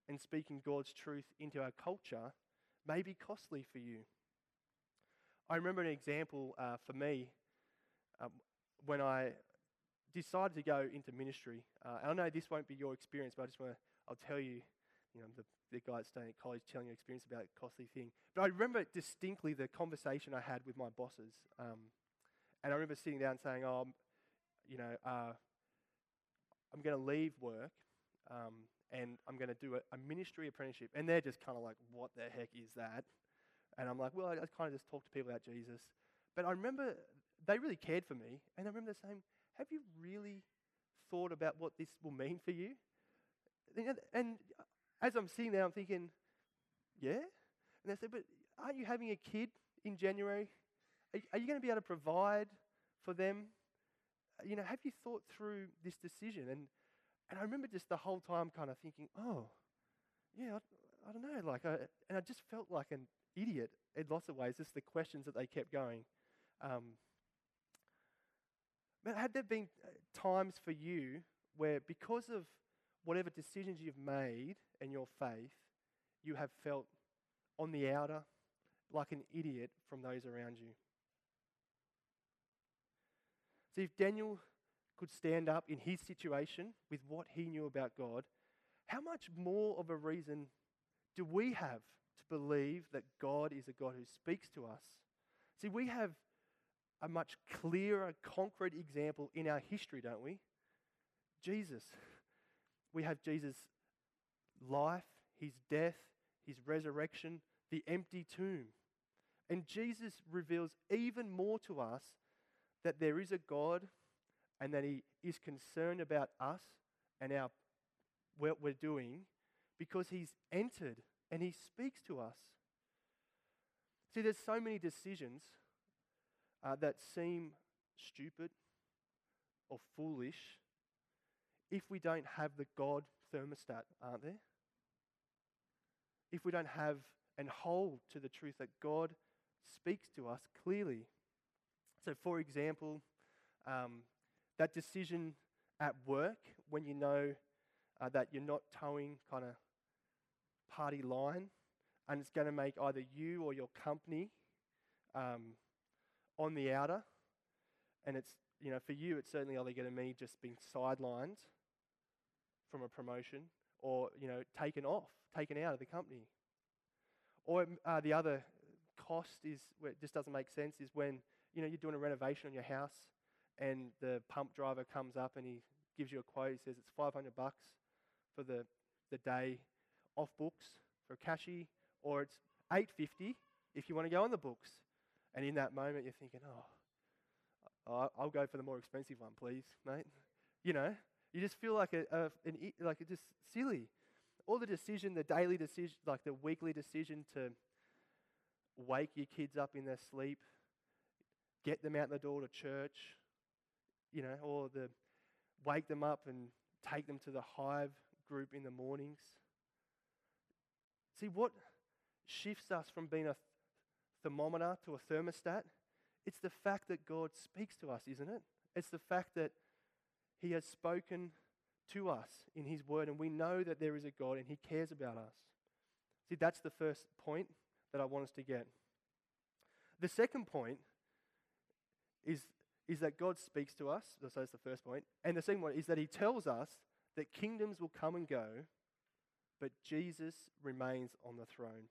and 0.08 0.20
speaking 0.22 0.62
God's 0.66 0.94
truth 0.94 1.26
into 1.40 1.62
our 1.62 1.72
culture 1.72 2.34
may 2.88 3.02
be 3.02 3.14
costly 3.14 3.66
for 3.72 3.80
you. 3.80 4.00
I 5.50 5.56
remember 5.56 5.82
an 5.82 5.88
example 5.88 6.54
uh, 6.60 6.76
for 6.86 6.94
me 6.94 7.28
um, 8.22 8.30
when 8.86 9.02
I 9.02 9.32
decided 10.14 10.56
to 10.56 10.62
go 10.62 10.86
into 10.94 11.12
ministry. 11.12 11.64
Uh, 11.84 12.08
I 12.08 12.14
know 12.14 12.30
this 12.30 12.52
won't 12.52 12.68
be 12.68 12.76
your 12.76 12.94
experience, 12.94 13.34
but 13.36 13.44
I 13.44 13.46
just 13.48 13.60
want 13.60 13.72
to, 13.72 13.78
I'll 14.08 14.18
tell 14.28 14.40
you, 14.40 14.62
you 15.16 15.22
know, 15.22 15.28
the, 15.36 15.44
the 15.72 15.80
guy 15.80 16.02
staying 16.04 16.28
at 16.30 16.40
college 16.42 16.62
telling 16.72 16.88
you 16.88 16.94
experience 16.94 17.26
about 17.30 17.44
a 17.44 17.60
costly 17.60 17.90
thing. 17.96 18.12
But 18.36 18.44
I 18.44 18.46
remember 18.46 18.86
distinctly 18.94 19.54
the 19.54 19.68
conversation 19.68 20.34
I 20.36 20.42
had 20.42 20.62
with 20.68 20.78
my 20.78 20.90
bosses. 20.96 21.34
Um, 21.60 21.90
and 22.64 22.72
I 22.72 22.76
remember 22.76 22.96
sitting 22.96 23.20
down 23.20 23.40
saying, 23.42 23.64
oh, 23.66 23.88
you 24.68 24.78
know, 24.78 24.96
uh, 25.04 25.34
I'm 26.74 26.82
going 26.82 26.96
to 26.96 27.04
leave 27.04 27.34
work 27.42 27.72
um, 28.30 28.54
and 28.92 29.18
I'm 29.28 29.38
going 29.38 29.50
to 29.50 29.58
do 29.60 29.76
a, 29.76 29.96
a, 29.96 29.98
ministry 29.98 30.48
apprenticeship. 30.48 30.90
And 30.94 31.10
they're 31.10 31.22
just 31.22 31.44
kind 31.44 31.58
of 31.58 31.64
like, 31.64 31.78
what 31.92 32.12
the 32.16 32.24
heck 32.24 32.50
is 32.54 32.70
that? 32.76 33.04
And 33.80 33.88
I'm 33.88 33.98
like, 33.98 34.12
well, 34.14 34.28
I, 34.28 34.36
kind 34.36 34.68
of 34.68 34.74
just 34.74 34.90
talk 34.92 35.06
to 35.06 35.12
people 35.12 35.32
about 35.32 35.44
Jesus. 35.46 35.80
But 36.36 36.44
I 36.44 36.52
remember 36.52 36.96
they 37.48 37.58
really 37.58 37.78
cared 37.78 38.06
for 38.06 38.14
me. 38.14 38.42
And 38.58 38.68
I 38.68 38.70
remember 38.70 38.94
saying, 39.02 39.22
have 39.58 39.68
you 39.72 39.80
really 40.02 40.44
thought 41.10 41.32
about 41.32 41.56
what 41.58 41.72
this 41.80 41.88
will 42.04 42.12
mean 42.12 42.40
for 42.44 42.52
you? 42.52 42.72
And 44.14 44.36
as 45.02 45.16
I'm 45.16 45.30
sitting 45.30 45.54
there, 45.54 45.64
I'm 45.64 45.72
thinking, 45.72 46.10
yeah? 47.00 47.12
And 47.84 47.88
they 47.88 47.96
said, 47.96 48.10
but 48.12 48.24
aren't 48.62 48.78
you 48.78 48.86
having 48.86 49.12
a 49.12 49.16
kid 49.16 49.50
in 49.86 49.96
January? 49.96 50.50
Are, 51.14 51.22
are 51.34 51.40
you 51.40 51.48
going 51.48 51.58
to 51.58 51.62
be 51.62 51.70
able 51.70 51.78
to 51.78 51.88
provide 51.88 52.48
for 53.06 53.14
them? 53.14 53.46
Uh, 54.40 54.44
you 54.46 54.58
know, 54.58 54.64
have 54.64 54.80
you 54.84 54.92
thought 55.06 55.24
through 55.38 55.68
this 55.86 55.96
decision? 55.96 56.50
And, 56.50 56.68
and 57.30 57.40
I 57.40 57.44
remember 57.44 57.68
just 57.68 57.88
the 57.88 57.98
whole 57.98 58.20
time 58.20 58.52
kind 58.54 58.70
of 58.70 58.78
thinking, 58.80 59.08
oh, 59.18 59.46
yeah, 60.38 60.56
I, 60.56 61.10
I 61.10 61.14
don't 61.14 61.22
know. 61.22 61.50
Like, 61.50 61.66
I, 61.66 61.78
and 62.10 62.18
I 62.18 62.22
just 62.22 62.42
felt 62.52 62.68
like 62.70 62.88
an 62.92 63.08
idiot 63.36 63.72
in 63.96 64.06
lots 64.10 64.30
of 64.30 64.36
ways, 64.36 64.56
just 64.58 64.74
the 64.74 64.82
questions 64.82 65.26
that 65.26 65.36
they 65.36 65.46
kept 65.46 65.72
going. 65.72 66.04
Um, 66.62 66.96
but 69.04 69.16
had 69.16 69.34
there 69.34 69.44
been 69.44 69.68
uh, 69.84 70.20
times 70.20 70.56
for 70.64 70.72
you 70.72 71.22
where, 71.58 71.80
because 71.88 72.30
of 72.30 72.46
whatever 73.06 73.30
decisions 73.30 73.80
you've 73.82 73.98
made 73.98 74.56
and 74.82 74.92
your 74.92 75.08
faith, 75.20 75.52
you 76.24 76.36
have 76.36 76.50
felt 76.64 76.86
on 77.58 77.72
the 77.72 77.90
outer 77.90 78.22
like 78.92 79.12
an 79.12 79.22
idiot 79.34 79.72
from 79.90 80.02
those 80.02 80.26
around 80.26 80.58
you? 80.60 80.74
See, 83.76 83.84
if 83.84 83.92
Daniel 83.98 84.40
could 84.98 85.14
stand 85.14 85.48
up 85.48 85.64
in 85.68 85.78
his 85.78 86.02
situation 86.02 86.74
with 86.92 87.00
what 87.08 87.28
he 87.34 87.46
knew 87.46 87.66
about 87.66 87.92
God, 87.98 88.24
how 88.88 89.00
much 89.00 89.30
more 89.38 89.78
of 89.80 89.90
a 89.90 89.96
reason 89.96 90.48
do 91.16 91.24
we 91.24 91.54
have 91.54 91.80
to 92.30 92.38
believe 92.38 92.84
that 92.94 93.04
God 93.22 93.54
is 93.54 93.68
a 93.68 93.74
God 93.74 93.94
who 93.98 94.06
speaks 94.06 94.50
to 94.56 94.66
us? 94.66 94.82
See, 95.62 95.70
we 95.70 95.88
have 95.88 96.12
a 97.02 97.08
much 97.08 97.38
clearer, 97.62 98.14
concrete 98.24 98.74
example 98.74 99.30
in 99.34 99.48
our 99.48 99.62
history, 99.70 100.02
don't 100.02 100.24
we? 100.24 100.40
Jesus. 101.44 101.84
We 102.94 103.04
have 103.04 103.22
Jesus' 103.22 103.58
life, 104.68 105.04
his 105.40 105.54
death, 105.70 105.96
his 106.46 106.58
resurrection, 106.66 107.42
the 107.72 107.84
empty 107.88 108.26
tomb. 108.36 108.66
And 109.50 109.66
Jesus 109.66 110.14
reveals 110.32 110.72
even 110.90 111.32
more 111.32 111.60
to 111.60 111.80
us 111.80 112.04
that 112.84 113.00
there 113.00 113.20
is 113.20 113.32
a 113.32 113.40
God 113.40 113.88
and 114.62 114.74
that 114.74 114.84
he 114.84 115.04
is 115.24 115.40
concerned 115.40 116.02
about 116.02 116.30
us 116.40 116.62
and 117.22 117.32
our 117.32 117.50
what 118.38 118.62
we're 118.62 118.74
doing 118.74 119.22
because 119.78 120.08
he's 120.10 120.34
entered 120.52 120.98
and 121.32 121.42
he 121.42 121.52
speaks 121.52 122.02
to 122.08 122.20
us. 122.20 122.36
See, 124.14 124.22
there's 124.22 124.38
so 124.44 124.60
many 124.60 124.80
decisions 124.80 125.44
uh, 126.64 126.76
that 126.82 126.96
seem 127.14 127.52
stupid 127.96 128.50
or 129.70 129.80
foolish 129.96 130.60
if 131.72 131.84
we 131.90 132.00
don't 132.00 132.26
have 132.38 132.52
the 132.58 132.66
God 132.76 133.04
thermostat, 133.34 133.84
aren't 134.02 134.24
there? 134.24 134.40
If 136.32 136.44
we 136.46 136.52
don't 136.52 136.68
have 136.68 136.98
and 137.38 137.48
hold 137.50 138.00
to 138.12 138.20
the 138.20 138.28
truth 138.28 138.56
that 138.60 138.68
God 138.84 139.12
speaks 139.74 140.10
to 140.16 140.28
us 140.28 140.42
clearly. 140.64 141.06
So, 142.04 142.14
for 142.22 142.40
example, 142.40 143.02
um, 143.66 144.02
that 144.58 144.74
decision 144.74 145.34
at 145.80 145.96
work 146.06 146.38
when 146.70 146.84
you 146.84 146.94
know 146.94 147.34
uh, 148.02 148.10
that 148.10 148.28
you're 148.32 148.44
not 148.44 148.62
toeing 148.78 149.16
kind 149.32 149.46
of 149.46 149.52
party 150.76 151.02
line 151.02 151.48
and 152.10 152.20
it's 152.20 152.32
going 152.32 152.48
to 152.48 152.52
make 152.52 152.74
either 152.82 153.04
you 153.16 153.44
or 153.44 153.54
your 153.54 153.70
company 153.84 154.30
um, 155.14 155.54
on 156.38 156.56
the 156.56 156.72
outer. 156.74 157.04
And 158.06 158.18
it's, 158.18 158.32
you 158.60 158.72
know, 158.72 158.80
for 158.86 158.94
you, 158.94 159.18
it's 159.18 159.32
certainly 159.32 159.58
either 159.58 159.72
going 159.72 159.88
to 159.88 159.96
mean 159.96 160.16
just 160.18 160.42
being 160.42 160.58
sidelined 160.76 161.38
from 162.72 162.82
a 162.82 162.88
promotion 162.88 163.42
or, 163.82 164.10
you 164.20 164.28
know, 164.28 164.42
taken 164.60 164.86
off, 164.86 165.10
taken 165.38 165.58
out 165.58 165.74
of 165.74 165.80
the 165.80 165.86
company. 165.86 166.28
Or 167.46 167.68
uh, 167.86 168.02
the 168.02 168.14
other 168.14 168.44
cost 169.08 169.40
is, 169.44 169.60
where 169.80 169.92
it 169.92 170.00
just 170.00 170.14
doesn't 170.14 170.34
make 170.34 170.50
sense, 170.50 170.76
is 170.80 170.90
when, 170.94 171.20
you 171.54 171.62
know, 171.62 171.68
you're 171.68 171.78
doing 171.78 171.96
a 171.96 172.00
renovation 172.00 172.48
on 172.48 172.54
your 172.54 172.64
house 172.64 172.94
and 173.60 173.92
the 174.02 174.22
pump 174.30 174.56
driver 174.56 174.86
comes 174.92 175.16
up 175.16 175.34
and 175.36 175.46
he 175.46 175.62
gives 175.98 176.12
you 176.12 176.20
a 176.20 176.24
quote. 176.24 176.54
He 176.54 176.58
says 176.58 176.76
it's 176.80 176.90
500 176.98 177.36
bucks 177.36 177.62
for 178.36 178.44
the, 178.44 178.66
the 179.12 179.18
day 179.20 179.60
off 180.16 180.30
books 180.38 180.66
for 181.08 181.16
cashy, 181.16 181.68
or 182.04 182.22
it's 182.22 182.38
850 182.72 183.36
if 183.76 183.90
you 183.90 183.96
want 183.96 184.06
to 184.06 184.10
go 184.10 184.24
on 184.24 184.32
the 184.32 184.38
books. 184.38 184.70
And 185.36 185.46
in 185.46 185.56
that 185.56 185.74
moment, 185.74 186.04
you're 186.04 186.14
thinking, 186.20 186.40
oh, 186.46 188.10
I'll 188.18 188.30
go 188.30 188.46
for 188.48 188.58
the 188.58 188.64
more 188.64 188.78
expensive 188.78 189.18
one, 189.20 189.32
please, 189.40 189.64
mate. 189.86 190.06
You 190.64 190.74
know, 190.74 190.94
you 191.34 191.42
just 191.42 191.60
feel 191.60 191.76
like 191.76 191.94
a, 191.94 192.04
a 192.16 192.32
an, 192.46 192.74
like 192.82 192.98
it's 193.00 193.10
just 193.10 193.24
silly. 193.54 193.88
All 194.48 194.60
the 194.60 194.68
decision, 194.68 195.14
the 195.14 195.24
daily 195.24 195.58
decision, 195.58 195.96
like 196.06 196.24
the 196.24 196.34
weekly 196.34 196.74
decision 196.74 197.26
to 197.34 197.52
wake 198.78 199.12
your 199.16 199.28
kids 199.36 199.58
up 199.58 199.72
in 199.76 199.86
their 199.86 200.00
sleep, 200.10 200.40
get 201.66 201.84
them 201.84 201.96
out 201.96 202.10
the 202.10 202.18
door 202.18 202.42
to 202.42 202.48
church, 202.48 203.18
you 204.12 204.22
know, 204.22 204.36
or 204.42 204.70
the 204.74 204.90
wake 205.66 205.88
them 205.88 206.04
up 206.04 206.22
and 206.28 206.48
take 206.92 207.06
them 207.08 207.20
to 207.26 207.32
the 207.32 207.42
hive 207.56 207.92
group 208.28 208.50
in 208.54 208.64
the 208.64 208.72
mornings. 208.72 209.20
See, 211.20 211.28
what 211.28 211.52
shifts 212.26 212.72
us 212.72 212.88
from 212.94 213.08
being 213.08 213.28
a 213.28 213.36
thermometer 214.24 214.78
to 214.86 214.96
a 214.96 215.14
thermostat? 215.14 215.64
It's 216.26 216.40
the 216.40 216.50
fact 216.50 216.88
that 216.88 217.06
God 217.06 217.32
speaks 217.34 217.76
to 217.78 217.92
us, 217.92 218.02
isn't 218.10 218.30
it? 218.30 218.42
It's 218.76 218.90
the 218.90 219.00
fact 219.00 219.36
that 219.36 219.52
He 220.42 220.52
has 220.52 220.64
spoken 220.64 221.32
to 221.94 222.10
us 222.10 222.30
in 222.56 222.66
His 222.66 222.88
Word, 222.88 223.10
and 223.10 223.18
we 223.18 223.30
know 223.30 223.64
that 223.64 223.80
there 223.80 223.96
is 223.96 224.06
a 224.06 224.12
God 224.12 224.38
and 224.38 224.46
He 224.48 224.58
cares 224.68 224.92
about 224.92 225.18
us. 225.18 225.34
See, 226.30 226.36
that's 226.36 226.60
the 226.60 226.70
first 226.70 227.06
point 227.24 227.48
that 227.92 228.02
I 228.02 228.06
want 228.06 228.26
us 228.26 228.32
to 228.36 228.44
get. 228.44 228.68
The 230.00 230.08
second 230.08 230.46
point 230.48 230.78
is, 232.26 232.44
is 232.88 233.00
that 233.00 233.18
God 233.18 233.38
speaks 233.38 233.74
to 233.76 233.90
us. 233.90 234.04
So 234.22 234.28
that's 234.34 234.52
the 234.52 234.58
first 234.58 234.84
point. 234.86 235.04
And 235.26 235.36
the 235.36 235.42
second 235.42 235.62
one 235.62 235.74
is 235.74 235.88
that 235.88 235.98
He 235.98 236.08
tells 236.08 236.48
us 236.48 236.70
that 237.18 237.34
kingdoms 237.34 237.80
will 237.80 237.92
come 238.00 238.16
and 238.16 238.28
go, 238.28 238.46
but 239.60 239.72
Jesus 239.84 240.36
remains 240.64 241.12
on 241.26 241.38
the 241.38 241.46
throne. 241.46 241.88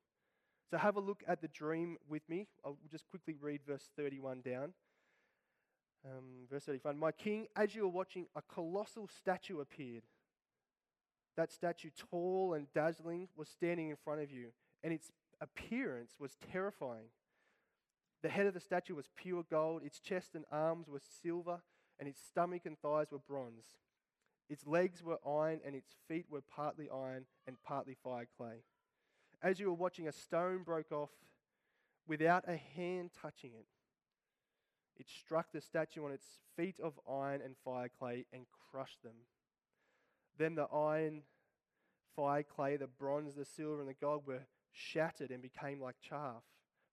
So 0.70 0.76
have 0.76 0.96
a 0.96 1.00
look 1.00 1.22
at 1.26 1.40
the 1.40 1.48
dream 1.48 1.96
with 2.08 2.28
me. 2.28 2.46
I'll 2.64 2.78
just 2.90 3.08
quickly 3.08 3.36
read 3.40 3.60
verse 3.66 3.88
31 3.96 4.42
down. 4.42 4.74
Um, 6.04 6.46
verse 6.50 6.64
35 6.64 6.96
My 6.96 7.12
king, 7.12 7.46
as 7.56 7.74
you 7.74 7.82
were 7.82 7.88
watching, 7.88 8.26
a 8.36 8.42
colossal 8.42 9.08
statue 9.08 9.60
appeared. 9.60 10.04
That 11.36 11.52
statue, 11.52 11.90
tall 12.10 12.54
and 12.54 12.66
dazzling, 12.74 13.28
was 13.36 13.48
standing 13.48 13.90
in 13.90 13.96
front 13.96 14.20
of 14.20 14.30
you, 14.30 14.48
and 14.82 14.92
its 14.92 15.10
appearance 15.40 16.12
was 16.18 16.36
terrifying. 16.52 17.10
The 18.22 18.28
head 18.28 18.46
of 18.46 18.54
the 18.54 18.60
statue 18.60 18.96
was 18.96 19.08
pure 19.16 19.44
gold, 19.48 19.82
its 19.84 20.00
chest 20.00 20.34
and 20.34 20.44
arms 20.50 20.88
were 20.88 21.00
silver, 21.22 21.60
and 21.98 22.08
its 22.08 22.20
stomach 22.20 22.62
and 22.64 22.78
thighs 22.78 23.12
were 23.12 23.18
bronze. 23.18 23.76
Its 24.48 24.66
legs 24.66 25.02
were 25.02 25.18
iron, 25.26 25.60
and 25.64 25.74
its 25.74 25.94
feet 26.08 26.26
were 26.30 26.40
partly 26.40 26.88
iron 26.90 27.26
and 27.46 27.56
partly 27.62 27.94
fire 28.02 28.26
clay. 28.36 28.62
As 29.42 29.60
you 29.60 29.66
were 29.66 29.74
watching, 29.74 30.08
a 30.08 30.12
stone 30.12 30.62
broke 30.62 30.90
off 30.90 31.10
without 32.06 32.44
a 32.48 32.56
hand 32.56 33.10
touching 33.20 33.52
it. 33.52 33.66
It 34.98 35.06
struck 35.08 35.52
the 35.52 35.60
statue 35.60 36.04
on 36.04 36.12
its 36.12 36.26
feet 36.56 36.80
of 36.80 36.98
iron 37.08 37.40
and 37.44 37.54
fire 37.64 37.88
clay 37.88 38.24
and 38.32 38.46
crushed 38.70 39.02
them. 39.02 39.14
Then 40.38 40.54
the 40.54 40.64
iron, 40.64 41.22
fire 42.16 42.42
clay, 42.42 42.76
the 42.76 42.86
bronze, 42.86 43.34
the 43.34 43.44
silver, 43.44 43.80
and 43.80 43.88
the 43.88 43.94
gold 43.94 44.26
were 44.26 44.46
shattered 44.72 45.30
and 45.30 45.42
became 45.42 45.80
like 45.80 45.96
chaff 46.00 46.42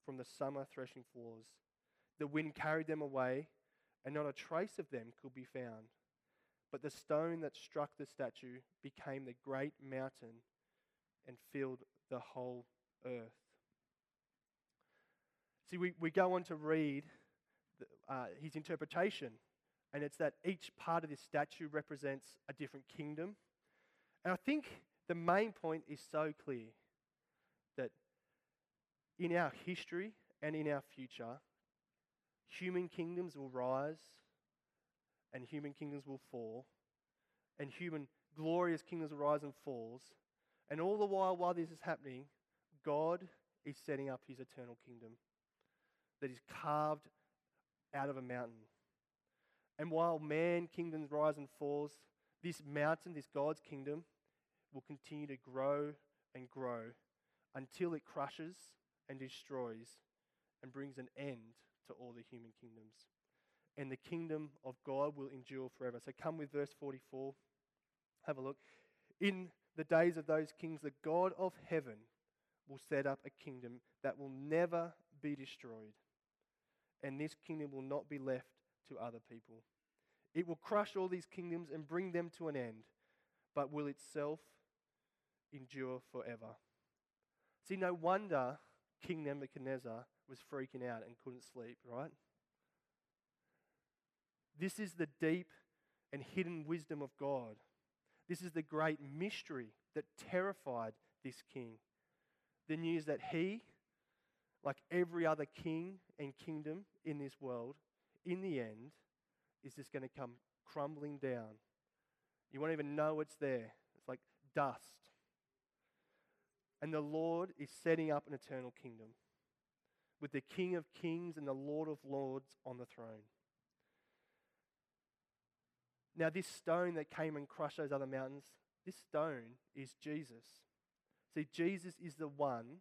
from 0.06 0.18
the 0.18 0.26
summer 0.26 0.66
threshing 0.72 1.04
floors. 1.14 1.46
The 2.20 2.28
wind 2.28 2.54
carried 2.54 2.88
them 2.88 3.02
away, 3.02 3.48
and 4.06 4.14
not 4.14 4.28
a 4.28 4.34
trace 4.34 4.78
of 4.78 4.90
them 4.92 5.08
could 5.22 5.34
be 5.34 5.46
found. 5.46 5.88
But 6.72 6.82
the 6.82 6.90
stone 6.90 7.42
that 7.42 7.56
struck 7.56 7.92
the 7.98 8.06
statue 8.06 8.60
became 8.84 9.26
the 9.26 9.36
great 9.44 9.74
mountain 9.82 10.42
and 11.28 11.38
filled 11.54 11.80
the 12.10 12.20
whole 12.20 12.66
earth. 13.06 13.32
See, 15.70 15.78
we, 15.78 15.94
we 16.00 16.12
go 16.12 16.34
on 16.34 16.44
to 16.44 16.56
read 16.56 17.06
the, 17.80 18.14
uh, 18.14 18.26
his 18.42 18.56
interpretation, 18.56 19.32
and 19.94 20.04
it's 20.04 20.18
that 20.18 20.34
each 20.44 20.72
part 20.78 21.04
of 21.04 21.10
this 21.10 21.22
statue 21.22 21.68
represents 21.72 22.38
a 22.50 22.54
different 22.54 22.86
kingdom. 22.88 23.36
And 24.24 24.34
I 24.34 24.38
think 24.38 24.66
the 25.08 25.16
main 25.16 25.54
point 25.54 25.84
is 25.88 26.00
so 26.12 26.34
clear 26.44 26.66
that 27.78 27.92
in 29.18 29.36
our 29.36 29.52
history 29.66 30.14
and 30.42 30.56
in 30.56 30.68
our 30.70 30.84
future, 30.96 31.40
human 32.48 32.88
kingdoms 32.88 33.36
will 33.36 33.50
rise 33.50 34.00
and 35.34 35.44
human 35.44 35.74
kingdoms 35.74 36.06
will 36.08 36.22
fall, 36.32 36.66
and 37.60 37.72
human 37.72 38.08
glorious 38.38 38.82
kingdoms 38.82 39.12
will 39.12 39.20
rise 39.20 39.44
and 39.44 39.54
falls. 39.64 40.02
And 40.70 40.82
all 40.82 40.98
the 40.98 41.06
while, 41.06 41.38
while 41.38 41.54
this 41.54 41.70
is 41.72 41.80
happening, 41.82 42.26
God 42.84 43.28
is 43.66 43.76
setting 43.86 44.10
up 44.10 44.22
his 44.28 44.40
eternal 44.40 44.78
kingdom 44.86 45.12
that 46.22 46.32
is 46.32 46.40
carved 46.62 47.08
out 47.94 48.10
of 48.10 48.18
a 48.18 48.22
mountain. 48.22 48.66
And 49.78 49.92
while 49.92 50.20
man 50.20 50.68
kingdoms 50.74 51.12
rise 51.12 51.38
and 51.38 51.50
falls, 51.60 51.92
this 52.44 52.62
mountain, 52.66 53.14
this 53.14 53.28
God's 53.34 53.60
kingdom, 53.60 54.04
will 54.74 54.84
continue 54.86 55.28
to 55.28 55.38
grow 55.38 55.94
and 56.34 56.50
grow 56.50 56.92
until 57.54 57.94
it 57.94 58.04
crushes 58.06 58.56
and 59.10 59.20
destroys 59.20 60.00
and 60.62 60.72
brings 60.72 60.98
an 60.98 61.10
end 61.18 61.56
to 61.88 61.94
all 61.94 62.14
the 62.16 62.24
human 62.30 62.52
kingdoms. 62.60 62.94
And 63.78 63.92
the 63.92 63.98
kingdom 63.98 64.52
of 64.64 64.76
God 64.86 65.18
will 65.18 65.28
endure 65.28 65.70
forever. 65.78 66.00
So 66.04 66.12
come 66.22 66.38
with 66.38 66.52
verse 66.52 66.74
44. 66.80 67.34
Have 68.26 68.38
a 68.38 68.42
look. 68.42 68.58
In 69.20 69.50
the 69.76 69.84
days 69.84 70.18
of 70.18 70.28
those 70.28 70.54
kings, 70.60 70.82
the 70.82 70.94
God 71.04 71.34
of 71.38 71.54
heaven 71.70 71.98
will 72.68 72.80
set 72.90 73.06
up 73.06 73.20
a 73.26 73.44
kingdom 73.44 73.82
that 74.04 74.18
will 74.18 74.32
never 74.32 74.94
be 75.22 75.36
destroyed. 75.36 75.94
And 77.04 77.20
this 77.20 77.36
kingdom 77.46 77.72
will 77.72 77.82
not 77.82 78.10
be 78.10 78.18
left 78.18 78.48
to 78.90 78.98
other 78.98 79.20
people. 79.30 79.64
It 80.34 80.48
will 80.48 80.56
crush 80.56 80.96
all 80.96 81.08
these 81.08 81.28
kingdoms 81.28 81.70
and 81.74 81.88
bring 81.88 82.12
them 82.12 82.32
to 82.38 82.48
an 82.48 82.56
end, 82.56 82.84
but 83.54 83.72
will 83.72 83.88
itself 83.88 84.40
endure 85.54 86.02
forever. 86.12 86.56
See, 87.68 87.76
no 87.76 87.94
wonder 87.94 88.58
King 89.06 89.24
Nebuchadnezzar 89.24 90.06
was 90.28 90.40
freaking 90.52 90.88
out 90.88 91.04
and 91.06 91.16
couldn't 91.24 91.44
sleep, 91.44 91.78
right? 91.90 92.12
This 94.60 94.80
is 94.80 94.94
the 94.94 95.08
deep 95.20 95.48
and 96.14 96.24
hidden 96.24 96.66
wisdom 96.66 97.02
of 97.02 97.10
God. 97.20 97.56
This 98.28 98.42
is 98.42 98.52
the 98.52 98.62
great 98.62 99.00
mystery 99.02 99.70
that 99.94 100.06
terrified 100.30 100.94
this 101.24 101.44
king. 101.54 101.74
The 102.68 102.78
news 102.78 103.06
that 103.06 103.20
he, 103.32 103.62
like 104.64 104.78
every 104.90 105.26
other 105.26 105.46
king 105.46 105.96
and 106.18 106.34
kingdom 106.38 106.86
in 107.04 107.20
this 107.20 107.34
world, 107.40 107.76
in 108.26 108.42
the 108.42 108.60
end, 108.60 108.92
is 109.64 109.74
just 109.74 109.92
going 109.92 110.04
to 110.04 110.10
come 110.10 110.32
crumbling 110.66 111.18
down. 111.18 111.60
You 112.52 112.62
won't 112.62 112.74
even 112.74 112.96
know 112.96 113.20
it's 113.20 113.36
there. 113.40 113.74
It's 113.96 114.08
like 114.08 114.20
dust. 114.56 114.80
And 116.82 116.94
the 116.94 117.02
Lord 117.02 117.52
is 117.58 117.70
setting 117.84 118.12
up 118.12 118.28
an 118.28 118.34
eternal 118.34 118.74
kingdom 118.82 119.08
with 120.22 120.32
the 120.32 120.42
King 120.42 120.76
of 120.76 120.86
kings 120.94 121.38
and 121.38 121.48
the 121.48 121.54
Lord 121.54 121.90
of 121.90 121.98
lords 122.08 122.56
on 122.66 122.78
the 122.78 122.86
throne. 122.86 123.24
Now, 126.18 126.30
this 126.30 126.48
stone 126.48 126.96
that 126.96 127.10
came 127.10 127.36
and 127.36 127.48
crushed 127.48 127.78
those 127.78 127.92
other 127.92 128.08
mountains, 128.08 128.44
this 128.86 128.96
stone 128.96 129.58
is 129.76 129.96
Jesus. 130.02 130.46
See, 131.34 131.48
Jesus 131.52 131.96
is 132.04 132.16
the 132.16 132.28
one 132.28 132.78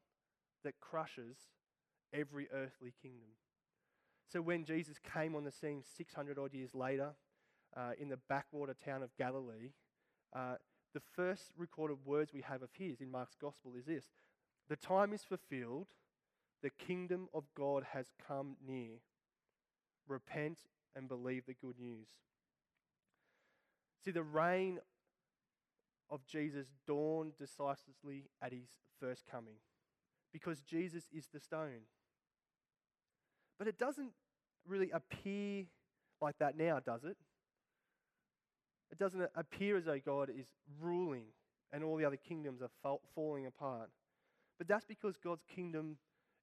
that 0.63 0.81
crushes 0.81 1.37
every 2.13 2.49
earthly 2.53 2.93
kingdom. 3.03 3.31
So, 4.33 4.41
when 4.41 4.65
Jesus 4.65 4.99
came 4.99 5.35
on 5.35 5.45
the 5.45 5.51
scene 5.51 5.83
600 5.97 6.39
odd 6.39 6.55
years 6.55 6.75
later 6.75 7.11
uh, 7.77 7.93
in 7.99 8.09
the 8.09 8.19
backwater 8.29 8.75
town 8.85 9.03
of 9.03 9.17
Galilee, 9.17 9.73
uh, 10.35 10.57
the 10.93 11.03
first 11.15 11.51
recorded 11.57 11.99
words 12.05 12.33
we 12.33 12.43
have 12.43 12.63
of 12.63 12.71
his 12.73 13.01
in 13.01 13.11
Mark's 13.11 13.35
gospel 13.41 13.73
is 13.77 13.85
this 13.85 14.05
The 14.69 14.77
time 14.77 15.13
is 15.13 15.25
fulfilled, 15.25 15.89
the 16.63 16.71
kingdom 16.71 17.29
of 17.35 17.45
God 17.57 17.85
has 17.93 18.07
come 18.27 18.57
near. 18.67 19.01
Repent 20.07 20.59
and 20.95 21.09
believe 21.09 21.47
the 21.47 21.55
good 21.55 21.81
news. 21.81 22.07
See, 24.05 24.11
the 24.11 24.23
reign 24.23 24.79
of 26.11 26.27
Jesus 26.27 26.67
dawned 26.87 27.37
decisively 27.37 28.25
at 28.43 28.53
his 28.53 28.69
first 29.01 29.25
coming 29.31 29.57
because 30.33 30.61
Jesus 30.61 31.05
is 31.13 31.27
the 31.33 31.41
stone. 31.41 31.87
But 33.59 33.69
it 33.69 33.79
doesn't 33.79 34.11
really 34.67 34.91
appear 34.91 35.65
like 36.21 36.39
that 36.39 36.57
now, 36.57 36.81
does 36.81 37.05
it? 37.05 37.17
It 38.91 38.99
doesn't 38.99 39.29
appear 39.35 39.77
as 39.77 39.87
though 39.87 39.99
God 40.05 40.31
is 40.31 40.47
ruling 40.81 41.25
and 41.73 41.83
all 41.83 41.97
the 41.97 42.05
other 42.05 42.17
kingdoms 42.17 42.63
are 42.63 42.99
falling 43.15 43.47
apart. 43.47 43.91
But 44.59 44.69
that's 44.69 44.85
because 44.85 45.17
God's 45.17 45.45
kingdom 45.55 45.97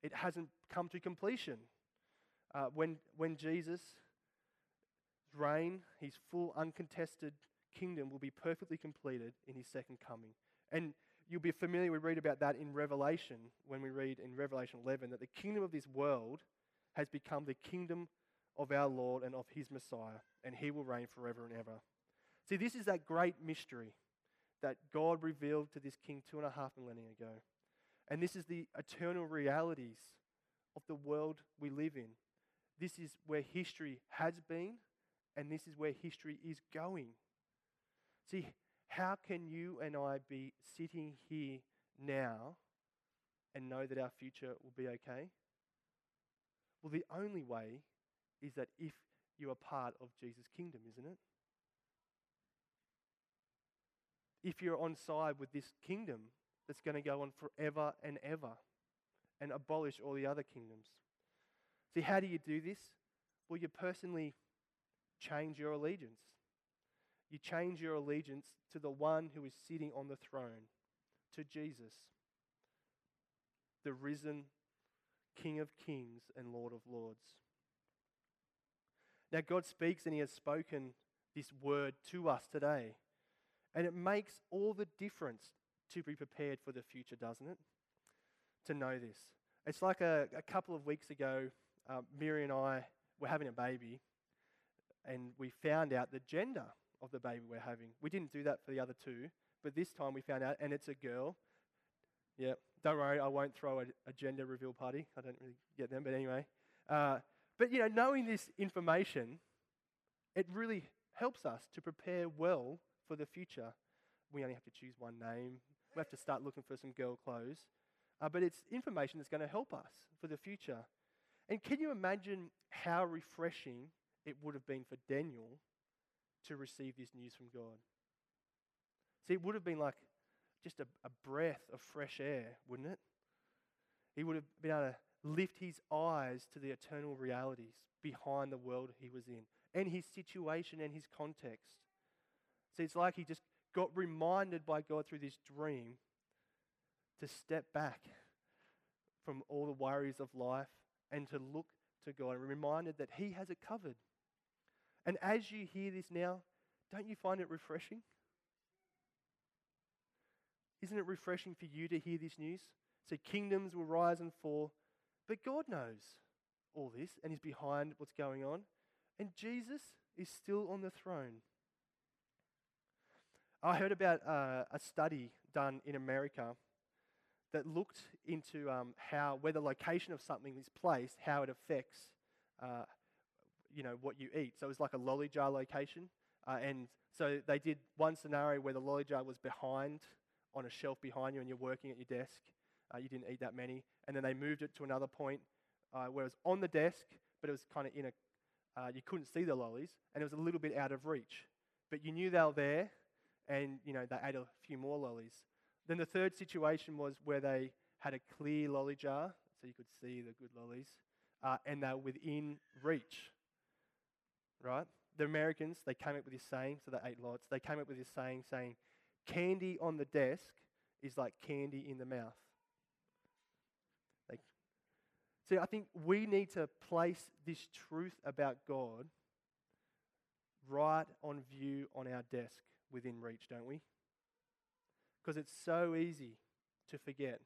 it 0.04 0.14
hasn't 0.16 0.50
come 0.74 0.90
to 0.90 1.00
completion. 1.00 1.58
Uh, 2.54 2.66
when, 2.74 2.98
when 3.18 3.38
Jesus' 3.38 3.82
reign, 5.34 5.82
his 6.00 6.14
full 6.30 6.54
uncontested 6.58 7.34
kingdom 7.78 8.10
will 8.10 8.20
be 8.20 8.32
perfectly 8.32 8.78
completed 8.78 9.34
in 9.48 9.56
his 9.56 9.68
second 9.68 9.98
coming. 10.06 10.32
And 10.72 10.94
you'll 11.30 11.42
be 11.42 11.52
familiar, 11.52 11.92
we 11.92 11.98
read 11.98 12.18
about 12.18 12.40
that 12.40 12.56
in 12.56 12.74
Revelation, 12.74 13.38
when 13.66 13.82
we 13.82 13.90
read 13.90 14.20
in 14.20 14.36
Revelation 14.36 14.80
11, 14.84 15.10
that 15.12 15.20
the 15.20 15.28
kingdom 15.28 15.64
of 15.64 15.72
this 15.72 15.88
world 15.94 16.42
has 16.94 17.08
become 17.08 17.46
the 17.46 17.54
kingdom 17.54 18.08
of 18.58 18.72
our 18.72 18.88
Lord 18.88 19.24
and 19.24 19.34
of 19.34 19.46
his 19.54 19.72
Messiah, 19.72 20.20
and 20.44 20.56
he 20.56 20.72
will 20.72 20.84
reign 20.84 21.08
forever 21.14 21.46
and 21.46 21.58
ever. 21.58 21.80
See, 22.48 22.58
this 22.58 22.76
is 22.76 22.86
that 22.86 23.06
great 23.06 23.36
mystery 23.44 23.94
that 24.62 24.76
God 24.94 25.24
revealed 25.24 25.72
to 25.74 25.80
this 25.80 25.98
king 26.06 26.22
two 26.30 26.38
and 26.38 26.46
a 26.46 26.52
half 26.52 26.72
millennia 26.78 27.10
ago. 27.20 27.42
And 28.10 28.22
this 28.22 28.36
is 28.36 28.46
the 28.46 28.68
eternal 28.78 29.26
realities 29.26 29.98
of 30.76 30.84
the 30.88 30.96
world 30.96 31.38
we 31.60 31.70
live 31.70 31.96
in. 31.96 32.10
This 32.80 33.00
is 33.00 33.12
where 33.26 33.42
history 33.42 34.00
has 34.10 34.34
been, 34.50 34.76
and 35.38 35.52
this 35.52 35.68
is 35.68 35.78
where 35.78 35.92
history 35.92 36.38
is 36.44 36.58
going. 36.74 37.08
See, 38.32 38.48
how 38.88 39.18
can 39.28 39.46
you 39.46 39.80
and 39.84 39.96
I 39.98 40.20
be 40.30 40.54
sitting 40.78 41.14
here 41.28 41.60
now 42.02 42.56
and 43.54 43.68
know 43.68 43.86
that 43.86 43.98
our 43.98 44.12
future 44.18 44.54
will 44.64 44.72
be 44.78 44.88
okay? 44.88 45.30
Well, 46.82 46.92
the 46.92 47.04
only 47.14 47.44
way 47.44 47.82
is 48.42 48.54
that 48.54 48.70
if 48.80 48.94
you 49.38 49.52
are 49.52 49.56
part 49.56 49.96
of 50.02 50.08
Jesus' 50.20 50.46
kingdom, 50.56 50.82
isn't 50.90 51.06
it? 51.06 51.18
If 54.44 54.62
you're 54.62 54.82
on 54.82 54.96
side 54.96 55.36
with 55.38 55.52
this 55.52 55.74
kingdom 55.86 56.22
that's 56.68 56.82
going 56.82 56.96
to 56.96 57.02
go 57.02 57.22
on 57.22 57.32
forever 57.38 57.94
and 58.02 58.18
ever 58.24 58.54
and 59.42 59.52
abolish 59.52 60.00
all 60.04 60.14
the 60.14 60.26
other 60.26 60.44
kingdoms. 60.44 60.86
See, 61.94 62.02
how 62.02 62.20
do 62.20 62.28
you 62.28 62.40
do 62.40 62.62
this? 62.62 62.80
Well, 63.50 63.60
you 63.60 63.68
personally 63.68 64.34
change 65.20 65.60
your 65.60 65.74
allegiance. 65.74 66.20
You 67.32 67.40
change 67.40 67.82
your 67.82 67.96
allegiance 67.96 68.48
to 68.74 68.80
the 68.80 68.90
one 68.90 69.30
who 69.34 69.44
is 69.44 69.54
sitting 69.68 69.92
on 69.96 70.10
the 70.10 70.18
throne, 70.18 70.68
to 71.36 71.46
Jesus, 71.46 71.94
the 73.86 73.94
risen 73.94 74.44
King 75.42 75.60
of 75.60 75.70
kings 75.78 76.24
and 76.38 76.54
Lord 76.54 76.74
of 76.74 76.82
lords. 76.92 77.24
Now, 79.32 79.40
God 79.48 79.66
speaks 79.66 80.06
and 80.06 80.14
He 80.14 80.20
has 80.20 80.30
spoken 80.30 80.92
this 81.34 81.54
word 81.62 81.94
to 82.12 82.28
us 82.28 82.48
today. 82.52 82.96
And 83.74 83.88
it 83.88 83.94
makes 83.94 84.42
all 84.52 84.74
the 84.74 84.88
difference 85.00 85.52
to 85.94 86.04
be 86.04 86.16
prepared 86.16 86.60
for 86.64 86.74
the 86.74 86.82
future, 86.82 87.16
doesn't 87.16 87.48
it? 87.48 87.58
To 88.68 88.74
know 88.74 89.00
this. 89.00 89.18
It's 89.66 89.82
like 89.82 90.02
a, 90.02 90.28
a 90.38 90.42
couple 90.42 90.76
of 90.76 90.86
weeks 90.86 91.10
ago, 91.10 91.48
uh, 91.90 92.02
Miri 92.20 92.44
and 92.44 92.52
I 92.52 92.86
were 93.20 93.30
having 93.30 93.48
a 93.48 93.54
baby, 93.54 94.02
and 95.06 95.32
we 95.38 95.54
found 95.64 95.94
out 95.94 96.12
the 96.12 96.20
gender 96.20 96.66
of 97.02 97.12
the 97.12 97.20
baby 97.20 97.42
we're 97.50 97.60
having. 97.60 97.90
We 98.02 98.10
didn't 98.10 98.32
do 98.32 98.44
that 98.44 98.60
for 98.66 98.72
the 98.72 98.80
other 98.80 98.96
two, 99.04 99.30
but 99.64 99.76
this 99.76 99.90
time 99.92 100.14
we 100.14 100.22
found 100.22 100.44
out, 100.44 100.56
and 100.60 100.74
it's 100.74 100.88
a 100.88 100.94
girl. 100.94 101.36
Yeah, 102.38 102.54
don't 102.84 102.98
worry, 102.98 103.20
I 103.20 103.28
won't 103.28 103.56
throw 103.56 103.80
a, 103.80 103.84
a 104.08 104.14
gender 104.14 104.46
reveal 104.46 104.74
party. 104.74 105.08
I 105.18 105.22
don't 105.22 105.36
really 105.40 105.58
get 105.78 105.90
them, 105.90 106.04
but 106.04 106.14
anyway. 106.14 106.46
Uh, 106.90 107.20
but 107.60 107.72
you 107.72 107.80
know, 107.80 107.88
knowing 107.88 108.26
this 108.26 108.50
information, 108.58 109.40
it 110.36 110.46
really 110.52 110.90
helps 111.14 111.46
us 111.46 111.64
to 111.76 111.82
prepare 111.82 112.28
well 112.30 112.80
for 113.08 113.16
the 113.16 113.26
future. 113.26 113.74
We 114.32 114.44
only 114.44 114.54
have 114.54 114.64
to 114.64 114.72
choose 114.72 114.96
one 114.98 115.20
name. 115.20 115.58
We 115.96 116.00
have 116.00 116.10
to 116.10 116.18
start 116.18 116.44
looking 116.44 116.64
for 116.68 116.78
some 116.78 116.92
girl 116.92 117.20
clothes. 117.24 117.60
Uh, 118.22 118.30
but 118.30 118.44
it's 118.44 118.64
information 118.72 119.20
that's 119.20 119.30
going 119.30 119.42
to 119.42 119.48
help 119.48 119.74
us 119.74 119.92
for 120.20 120.28
the 120.28 120.38
future. 120.38 120.86
And 121.50 121.62
can 121.62 121.80
you 121.80 121.92
imagine 121.92 122.50
how 122.70 123.04
refreshing 123.04 123.88
it 124.26 124.36
would 124.42 124.54
have 124.54 124.66
been 124.66 124.86
for 124.88 124.98
Daniel 125.10 125.58
to 126.48 126.58
receive 126.58 126.96
this 126.98 127.10
news 127.16 127.34
from 127.34 127.48
God? 127.54 127.78
See, 129.28 129.34
it 129.34 129.44
would 129.44 129.56
have 129.56 129.64
been 129.64 129.80
like 129.80 129.96
just 130.64 130.80
a, 130.80 130.88
a 131.04 131.10
breath 131.24 131.62
of 131.74 131.82
fresh 131.82 132.20
air, 132.20 132.58
wouldn't 132.68 132.90
it? 132.90 133.00
He 134.16 134.24
would 134.24 134.36
have 134.36 134.46
been 134.62 134.72
able 134.72 134.82
to 134.82 134.96
lift 135.24 135.60
his 135.60 135.80
eyes 135.92 136.48
to 136.54 136.60
the 136.60 136.72
eternal 136.72 137.16
realities 137.16 137.76
behind 138.04 138.52
the 138.52 138.58
world 138.58 138.90
he 139.00 139.10
was 139.10 139.28
in 139.28 139.44
and 139.74 139.88
his 139.88 140.06
situation 140.06 140.82
and 140.82 140.94
his 140.94 141.06
context. 141.16 141.70
See, 142.76 142.84
it's 142.84 142.96
like 142.96 143.16
he 143.16 143.24
just 143.24 143.44
got 143.74 143.90
reminded 143.96 144.66
by 144.66 144.82
God 144.82 145.06
through 145.08 145.20
this 145.20 145.38
dream 145.56 145.94
to 147.22 147.28
step 147.28 147.66
back 147.74 148.02
from 149.24 149.44
all 149.48 149.66
the 149.66 149.72
worries 149.72 150.20
of 150.20 150.30
life 150.34 150.68
and 151.12 151.30
to 151.30 151.40
look 151.54 151.68
to 152.06 152.14
God 152.14 152.32
and 152.32 152.50
reminded 152.50 152.98
that 152.98 153.10
He 153.18 153.32
has 153.38 153.50
it 153.50 153.60
covered. 153.66 153.96
And 155.06 155.18
as 155.22 155.52
you 155.52 155.66
hear 155.72 155.92
this 155.92 156.06
now, 156.12 156.38
don't 156.92 157.08
you 157.08 157.16
find 157.16 157.42
it 157.42 157.50
refreshing? 157.50 158.02
Isn't 160.82 160.98
it 160.98 161.06
refreshing 161.06 161.56
for 161.56 161.66
you 161.66 161.88
to 161.88 162.00
hear 162.00 162.18
this 162.18 162.38
news? 162.38 162.62
So 163.10 163.16
kingdoms 163.24 163.76
will 163.76 163.86
rise 163.86 164.20
and 164.20 164.32
fall, 164.42 164.72
but 165.28 165.44
God 165.44 165.66
knows 165.68 166.18
all 166.74 166.92
this 166.96 167.12
and 167.24 167.34
is 167.34 167.40
behind 167.40 167.94
what's 167.98 168.14
going 168.14 168.44
on. 168.44 168.62
And 169.20 169.30
Jesus 169.36 169.82
is 170.18 170.30
still 170.30 170.70
on 170.70 170.82
the 170.82 170.92
throne. 170.92 171.42
I 173.64 173.78
heard 173.78 173.92
about 173.92 174.22
uh, 174.28 174.64
a 174.72 174.80
study 174.80 175.32
done 175.54 175.82
in 175.86 175.96
America 175.96 176.56
that 177.54 177.68
looked 177.68 178.02
into 178.26 178.70
um, 178.72 178.94
how, 179.12 179.38
where 179.42 179.54
the 179.54 179.62
location 179.62 180.14
of 180.14 180.22
something 180.22 180.56
is 180.58 180.68
placed, 180.80 181.18
how 181.26 181.44
it 181.44 181.50
affects, 181.50 182.10
uh, 182.62 182.86
you 183.76 183.84
know, 183.84 183.98
what 184.02 184.20
you 184.20 184.30
eat. 184.36 184.54
So 184.60 184.66
it 184.66 184.70
was 184.70 184.80
like 184.80 184.94
a 184.94 184.98
lolly 184.98 185.30
jar 185.30 185.50
location. 185.50 186.10
Uh, 186.48 186.58
and 186.64 186.88
so 187.18 187.40
they 187.48 187.60
did 187.60 187.78
one 187.98 188.16
scenario 188.16 188.60
where 188.62 188.74
the 188.74 188.80
lolly 188.80 189.04
jar 189.04 189.24
was 189.24 189.38
behind, 189.38 190.02
on 190.56 190.66
a 190.66 190.70
shelf 190.70 191.00
behind 191.02 191.36
you, 191.36 191.42
and 191.42 191.48
you're 191.48 191.58
working 191.58 191.92
at 191.92 191.98
your 191.98 192.20
desk. 192.20 192.42
Uh, 192.94 192.98
you 192.98 193.08
didn't 193.08 193.26
eat 193.32 193.40
that 193.40 193.56
many. 193.56 193.84
And 194.08 194.16
then 194.16 194.24
they 194.24 194.34
moved 194.34 194.62
it 194.62 194.72
to 194.76 194.84
another 194.84 195.08
point 195.08 195.40
uh, 195.94 196.06
where 196.06 196.26
it 196.26 196.30
was 196.30 196.38
on 196.46 196.60
the 196.60 196.68
desk, 196.68 197.06
but 197.40 197.50
it 197.50 197.52
was 197.52 197.66
kind 197.74 197.88
of 197.88 197.94
in 197.96 198.06
a, 198.06 198.12
uh, 198.80 198.88
you 198.94 199.02
couldn't 199.06 199.28
see 199.28 199.44
the 199.44 199.56
lollies, 199.56 199.90
and 200.14 200.22
it 200.22 200.26
was 200.26 200.34
a 200.34 200.42
little 200.42 200.60
bit 200.60 200.76
out 200.76 200.92
of 200.92 201.06
reach. 201.06 201.48
But 201.90 202.04
you 202.04 202.12
knew 202.12 202.30
they 202.30 202.42
were 202.42 202.54
there, 202.54 202.90
and, 203.48 203.80
you 203.86 203.94
know, 203.94 204.06
they 204.10 204.18
ate 204.24 204.36
a 204.36 204.44
few 204.66 204.78
more 204.78 204.98
lollies. 204.98 205.34
Then 205.88 205.98
the 205.98 206.06
third 206.06 206.38
situation 206.38 206.98
was 206.98 207.16
where 207.24 207.40
they 207.40 207.72
had 208.00 208.14
a 208.14 208.20
clear 208.38 208.70
lolly 208.70 208.96
jar, 208.96 209.34
so 209.60 209.68
you 209.68 209.74
could 209.74 209.86
see 210.02 210.22
the 210.22 210.34
good 210.40 210.50
lollies, 210.56 210.88
uh, 211.44 211.58
and 211.66 211.84
they 211.84 211.88
were 211.88 211.98
within 211.98 212.58
reach. 212.82 213.32
Right? 214.64 214.86
The 215.18 215.26
Americans, 215.26 215.80
they 215.86 215.94
came 215.94 216.16
up 216.16 216.24
with 216.24 216.34
this 216.34 216.46
saying, 216.50 216.78
so 216.84 216.92
they 216.92 217.10
ate 217.10 217.22
lots. 217.22 217.44
They 217.50 217.60
came 217.60 217.80
up 217.80 217.88
with 217.88 217.98
this 217.98 218.10
saying 218.14 218.44
saying, 218.50 218.76
candy 219.28 219.78
on 219.82 219.98
the 219.98 220.06
desk 220.06 220.54
is 221.02 221.18
like 221.18 221.34
candy 221.46 221.86
in 221.90 221.98
the 221.98 222.06
mouth. 222.06 222.36
Like, 224.30 224.40
see, 225.50 225.58
I 225.58 225.66
think 225.66 225.88
we 225.94 226.26
need 226.26 226.54
to 226.54 226.70
place 226.88 227.30
this 227.46 227.68
truth 227.90 228.16
about 228.26 228.58
God 228.68 229.06
right 230.68 231.06
on 231.24 231.42
view 231.50 231.88
on 231.96 232.08
our 232.08 232.24
desk 232.32 232.64
within 232.92 233.20
reach, 233.20 233.48
don't 233.50 233.68
we? 233.68 233.82
Because 235.22 235.38
it's 235.38 235.54
so 235.66 235.96
easy 235.96 236.38
to 236.90 236.98
forget. 236.98 237.40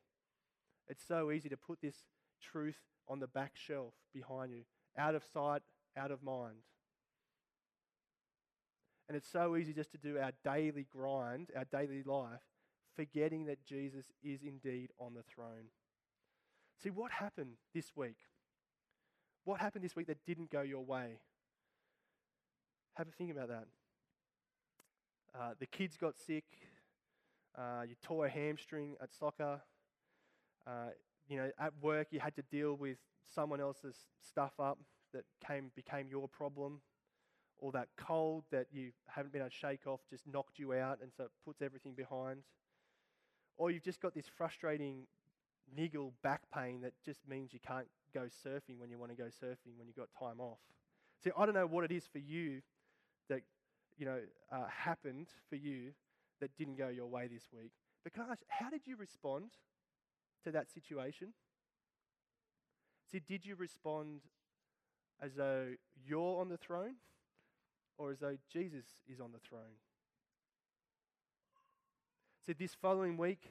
It's 0.87 1.05
so 1.05 1.31
easy 1.31 1.49
to 1.49 1.57
put 1.57 1.81
this 1.81 1.95
truth 2.41 2.77
on 3.07 3.19
the 3.19 3.27
back 3.27 3.53
shelf 3.55 3.93
behind 4.13 4.51
you, 4.51 4.63
out 4.97 5.15
of 5.15 5.23
sight, 5.23 5.61
out 5.97 6.11
of 6.11 6.23
mind. 6.23 6.55
And 9.07 9.15
it's 9.15 9.29
so 9.29 9.55
easy 9.55 9.73
just 9.73 9.91
to 9.91 9.97
do 9.97 10.17
our 10.17 10.31
daily 10.43 10.87
grind, 10.91 11.51
our 11.55 11.65
daily 11.65 12.03
life, 12.03 12.41
forgetting 12.95 13.45
that 13.45 13.63
Jesus 13.65 14.05
is 14.23 14.41
indeed 14.41 14.89
on 14.99 15.13
the 15.13 15.23
throne. 15.23 15.69
See, 16.81 16.89
what 16.89 17.11
happened 17.11 17.57
this 17.73 17.91
week? 17.95 18.17
What 19.43 19.61
happened 19.61 19.83
this 19.83 19.95
week 19.95 20.07
that 20.07 20.25
didn't 20.25 20.49
go 20.49 20.61
your 20.61 20.83
way? 20.83 21.19
Have 22.95 23.07
a 23.07 23.11
think 23.11 23.31
about 23.31 23.49
that. 23.49 23.67
Uh, 25.39 25.53
the 25.59 25.65
kids 25.65 25.97
got 25.97 26.17
sick. 26.17 26.45
Uh, 27.57 27.83
you 27.87 27.95
tore 28.01 28.25
a 28.25 28.29
hamstring 28.29 28.95
at 29.01 29.13
soccer. 29.13 29.61
Uh, 30.65 30.89
you 31.27 31.37
know, 31.37 31.51
at 31.59 31.73
work 31.81 32.07
you 32.11 32.19
had 32.19 32.35
to 32.35 32.41
deal 32.43 32.73
with 32.75 32.97
someone 33.33 33.59
else's 33.59 33.95
stuff 34.27 34.53
up 34.59 34.79
that 35.13 35.25
came 35.45 35.71
became 35.75 36.07
your 36.09 36.27
problem, 36.27 36.81
or 37.59 37.71
that 37.71 37.87
cold 37.97 38.43
that 38.51 38.67
you 38.71 38.91
haven't 39.07 39.31
been 39.31 39.41
able 39.41 39.49
to 39.49 39.55
shake 39.55 39.87
off 39.87 40.01
just 40.09 40.27
knocked 40.27 40.59
you 40.59 40.73
out, 40.73 40.99
and 41.01 41.11
so 41.15 41.25
it 41.25 41.31
puts 41.45 41.61
everything 41.61 41.93
behind. 41.93 42.41
Or 43.57 43.71
you've 43.71 43.83
just 43.83 44.01
got 44.01 44.13
this 44.13 44.27
frustrating 44.27 45.07
niggle 45.75 46.13
back 46.21 46.41
pain 46.53 46.81
that 46.81 46.93
just 47.03 47.27
means 47.27 47.53
you 47.53 47.59
can't 47.65 47.87
go 48.13 48.27
surfing 48.45 48.77
when 48.77 48.89
you 48.89 48.99
want 48.99 49.11
to 49.11 49.17
go 49.17 49.25
surfing 49.25 49.77
when 49.77 49.87
you've 49.87 49.95
got 49.95 50.09
time 50.17 50.39
off. 50.39 50.59
See, 51.23 51.31
I 51.37 51.45
don't 51.45 51.55
know 51.55 51.65
what 51.65 51.83
it 51.83 51.91
is 51.91 52.05
for 52.05 52.19
you 52.19 52.61
that 53.29 53.41
you 53.97 54.05
know 54.05 54.19
uh, 54.51 54.67
happened 54.67 55.27
for 55.49 55.55
you 55.55 55.91
that 56.41 56.55
didn't 56.57 56.77
go 56.77 56.89
your 56.89 57.07
way 57.07 57.27
this 57.27 57.47
week. 57.53 57.71
But 58.03 58.13
can 58.13 58.23
I 58.27 58.33
ask, 58.33 58.43
how 58.49 58.69
did 58.69 58.81
you 58.85 58.95
respond 58.97 59.51
to 60.43 60.51
that 60.51 60.69
situation? 60.69 61.29
See, 63.11 63.21
did 63.27 63.45
you 63.45 63.55
respond 63.55 64.21
as 65.21 65.33
though 65.35 65.69
you're 66.05 66.39
on 66.41 66.49
the 66.49 66.57
throne 66.57 66.95
or 67.97 68.11
as 68.11 68.19
though 68.19 68.37
Jesus 68.51 68.85
is 69.07 69.19
on 69.19 69.31
the 69.31 69.39
throne? 69.39 69.79
See, 72.45 72.53
this 72.53 72.75
following 72.75 73.17
week, 73.17 73.49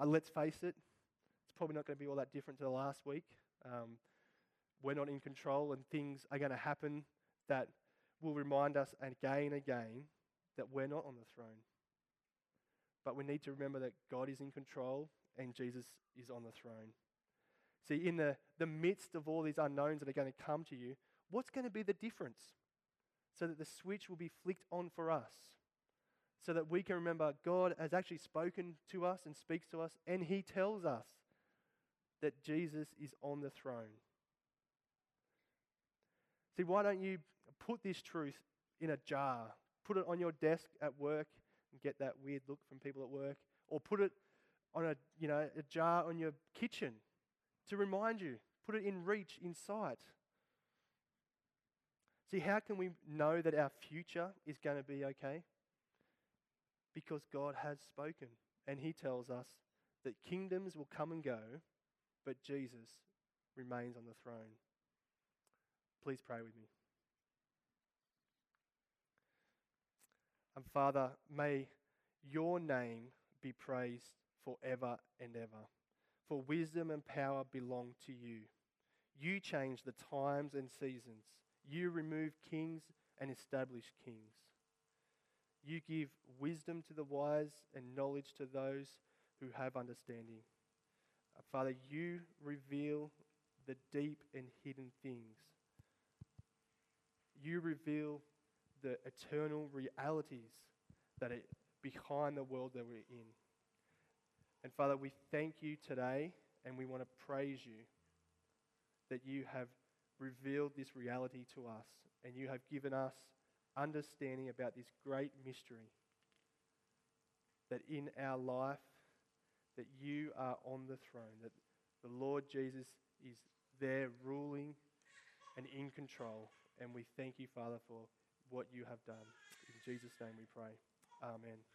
uh, 0.00 0.06
let's 0.06 0.28
face 0.28 0.58
it, 0.62 0.74
it's 0.76 1.56
probably 1.56 1.74
not 1.74 1.86
going 1.86 1.96
to 1.96 2.04
be 2.04 2.08
all 2.08 2.16
that 2.16 2.32
different 2.32 2.58
to 2.58 2.64
the 2.64 2.70
last 2.70 3.00
week. 3.04 3.24
Um, 3.64 3.98
we're 4.82 4.94
not 4.94 5.08
in 5.08 5.20
control, 5.20 5.72
and 5.72 5.84
things 5.90 6.26
are 6.30 6.38
going 6.38 6.50
to 6.50 6.56
happen 6.56 7.04
that 7.48 7.68
will 8.20 8.34
remind 8.34 8.76
us 8.76 8.94
again 9.00 9.46
and 9.46 9.54
again 9.54 10.04
that 10.56 10.66
we're 10.70 10.86
not 10.86 11.04
on 11.06 11.14
the 11.14 11.26
throne. 11.34 11.62
But 13.04 13.16
we 13.16 13.24
need 13.24 13.42
to 13.42 13.52
remember 13.52 13.80
that 13.80 13.92
God 14.10 14.28
is 14.28 14.40
in 14.40 14.52
control 14.52 15.08
and 15.36 15.54
Jesus 15.54 15.86
is 16.16 16.30
on 16.30 16.44
the 16.44 16.52
throne. 16.52 16.92
See, 17.88 18.06
in 18.06 18.16
the, 18.16 18.36
the 18.58 18.66
midst 18.66 19.14
of 19.14 19.26
all 19.26 19.42
these 19.42 19.58
unknowns 19.58 20.00
that 20.00 20.08
are 20.08 20.12
going 20.12 20.32
to 20.32 20.44
come 20.44 20.64
to 20.64 20.76
you, 20.76 20.94
what's 21.30 21.50
going 21.50 21.64
to 21.64 21.70
be 21.70 21.82
the 21.82 21.94
difference? 21.94 22.40
So 23.38 23.46
that 23.46 23.58
the 23.58 23.64
switch 23.64 24.08
will 24.08 24.16
be 24.16 24.30
flicked 24.42 24.64
on 24.70 24.90
for 24.94 25.10
us. 25.10 25.32
So 26.44 26.52
that 26.52 26.70
we 26.70 26.82
can 26.82 26.96
remember 26.96 27.34
God 27.44 27.74
has 27.78 27.92
actually 27.92 28.18
spoken 28.18 28.74
to 28.90 29.06
us 29.06 29.20
and 29.24 29.36
speaks 29.36 29.68
to 29.68 29.80
us, 29.80 29.92
and 30.06 30.24
He 30.24 30.42
tells 30.42 30.84
us 30.84 31.06
that 32.20 32.42
Jesus 32.42 32.88
is 33.00 33.14
on 33.22 33.40
the 33.40 33.50
throne. 33.50 33.98
See, 36.56 36.64
why 36.64 36.82
don't 36.82 37.00
you 37.00 37.18
put 37.58 37.82
this 37.82 38.02
truth 38.02 38.38
in 38.80 38.90
a 38.90 38.96
jar? 39.06 39.54
Put 39.84 39.96
it 39.96 40.04
on 40.06 40.18
your 40.18 40.32
desk 40.32 40.68
at 40.80 40.98
work 40.98 41.26
and 41.72 41.80
get 41.80 41.98
that 41.98 42.14
weird 42.22 42.42
look 42.48 42.58
from 42.68 42.78
people 42.78 43.02
at 43.02 43.08
work, 43.08 43.36
or 43.68 43.80
put 43.80 44.00
it 44.00 44.12
on 44.74 44.84
a, 44.84 44.94
you 45.18 45.28
know, 45.28 45.48
a 45.58 45.62
jar 45.70 46.04
on 46.04 46.18
your 46.18 46.32
kitchen 46.58 46.94
to 47.68 47.76
remind 47.76 48.20
you. 48.20 48.36
Put 48.66 48.74
it 48.76 48.84
in 48.84 49.04
reach, 49.04 49.38
in 49.42 49.54
sight. 49.54 49.98
See, 52.32 52.40
how 52.40 52.60
can 52.60 52.78
we 52.78 52.92
know 53.06 53.42
that 53.42 53.54
our 53.54 53.70
future 53.90 54.28
is 54.46 54.56
going 54.58 54.78
to 54.78 54.82
be 54.82 55.04
okay? 55.04 55.42
Because 56.94 57.20
God 57.30 57.54
has 57.62 57.76
spoken, 57.78 58.28
and 58.66 58.80
He 58.80 58.94
tells 58.94 59.28
us 59.28 59.44
that 60.04 60.14
kingdoms 60.26 60.74
will 60.74 60.88
come 60.96 61.12
and 61.12 61.22
go, 61.22 61.38
but 62.24 62.42
Jesus 62.42 62.88
remains 63.54 63.98
on 63.98 64.04
the 64.06 64.14
throne. 64.22 64.56
Please 66.02 66.20
pray 66.26 66.38
with 66.38 66.56
me. 66.56 66.68
And 70.56 70.64
Father, 70.72 71.10
may 71.34 71.68
your 72.30 72.58
name 72.58 73.08
be 73.42 73.52
praised 73.52 74.12
forever 74.42 74.96
and 75.20 75.36
ever. 75.36 75.66
For 76.28 76.40
wisdom 76.42 76.90
and 76.90 77.04
power 77.04 77.44
belong 77.52 77.94
to 78.06 78.12
you. 78.12 78.40
You 79.20 79.38
change 79.38 79.82
the 79.82 79.94
times 80.10 80.54
and 80.54 80.70
seasons. 80.70 81.24
You 81.68 81.90
remove 81.90 82.32
kings 82.50 82.82
and 83.20 83.30
establish 83.30 83.84
kings. 84.04 84.34
You 85.64 85.80
give 85.88 86.08
wisdom 86.38 86.82
to 86.88 86.94
the 86.94 87.04
wise 87.04 87.52
and 87.74 87.94
knowledge 87.94 88.34
to 88.38 88.46
those 88.52 88.88
who 89.40 89.46
have 89.56 89.76
understanding. 89.76 90.40
Uh, 91.36 91.42
Father, 91.52 91.74
you 91.88 92.20
reveal 92.42 93.10
the 93.66 93.76
deep 93.92 94.18
and 94.34 94.44
hidden 94.64 94.90
things. 95.02 95.36
You 97.42 97.60
reveal 97.60 98.20
the 98.82 98.98
eternal 99.06 99.68
realities 99.72 100.50
that 101.20 101.30
are 101.32 101.42
behind 101.82 102.36
the 102.36 102.44
world 102.44 102.72
that 102.74 102.84
we're 102.86 103.06
in. 103.10 103.26
And 104.64 104.72
Father, 104.72 104.96
we 104.96 105.12
thank 105.30 105.54
you 105.60 105.76
today 105.86 106.32
and 106.64 106.76
we 106.76 106.86
want 106.86 107.02
to 107.02 107.08
praise 107.26 107.58
you 107.64 107.84
that 109.10 109.20
you 109.24 109.44
have 109.52 109.68
revealed 110.22 110.72
this 110.76 110.94
reality 110.94 111.44
to 111.54 111.66
us 111.66 111.86
and 112.24 112.36
you 112.36 112.48
have 112.48 112.60
given 112.70 112.92
us 112.92 113.12
understanding 113.76 114.48
about 114.48 114.76
this 114.76 114.86
great 115.04 115.32
mystery 115.44 115.90
that 117.70 117.80
in 117.88 118.08
our 118.22 118.38
life 118.38 118.78
that 119.76 119.86
you 120.00 120.30
are 120.38 120.56
on 120.64 120.82
the 120.88 120.98
throne 121.10 121.36
that 121.42 121.52
the 122.02 122.10
Lord 122.24 122.44
Jesus 122.50 122.86
is 123.24 123.36
there 123.80 124.10
ruling 124.24 124.74
and 125.56 125.66
in 125.66 125.90
control 125.90 126.50
and 126.80 126.94
we 126.94 127.04
thank 127.16 127.34
you 127.38 127.46
father 127.54 127.78
for 127.88 128.02
what 128.50 128.66
you 128.72 128.84
have 128.88 129.02
done. 129.06 129.26
In 129.68 129.92
Jesus 129.92 130.12
name 130.20 130.32
we 130.38 130.46
pray. 130.54 130.72
Amen 131.22 131.71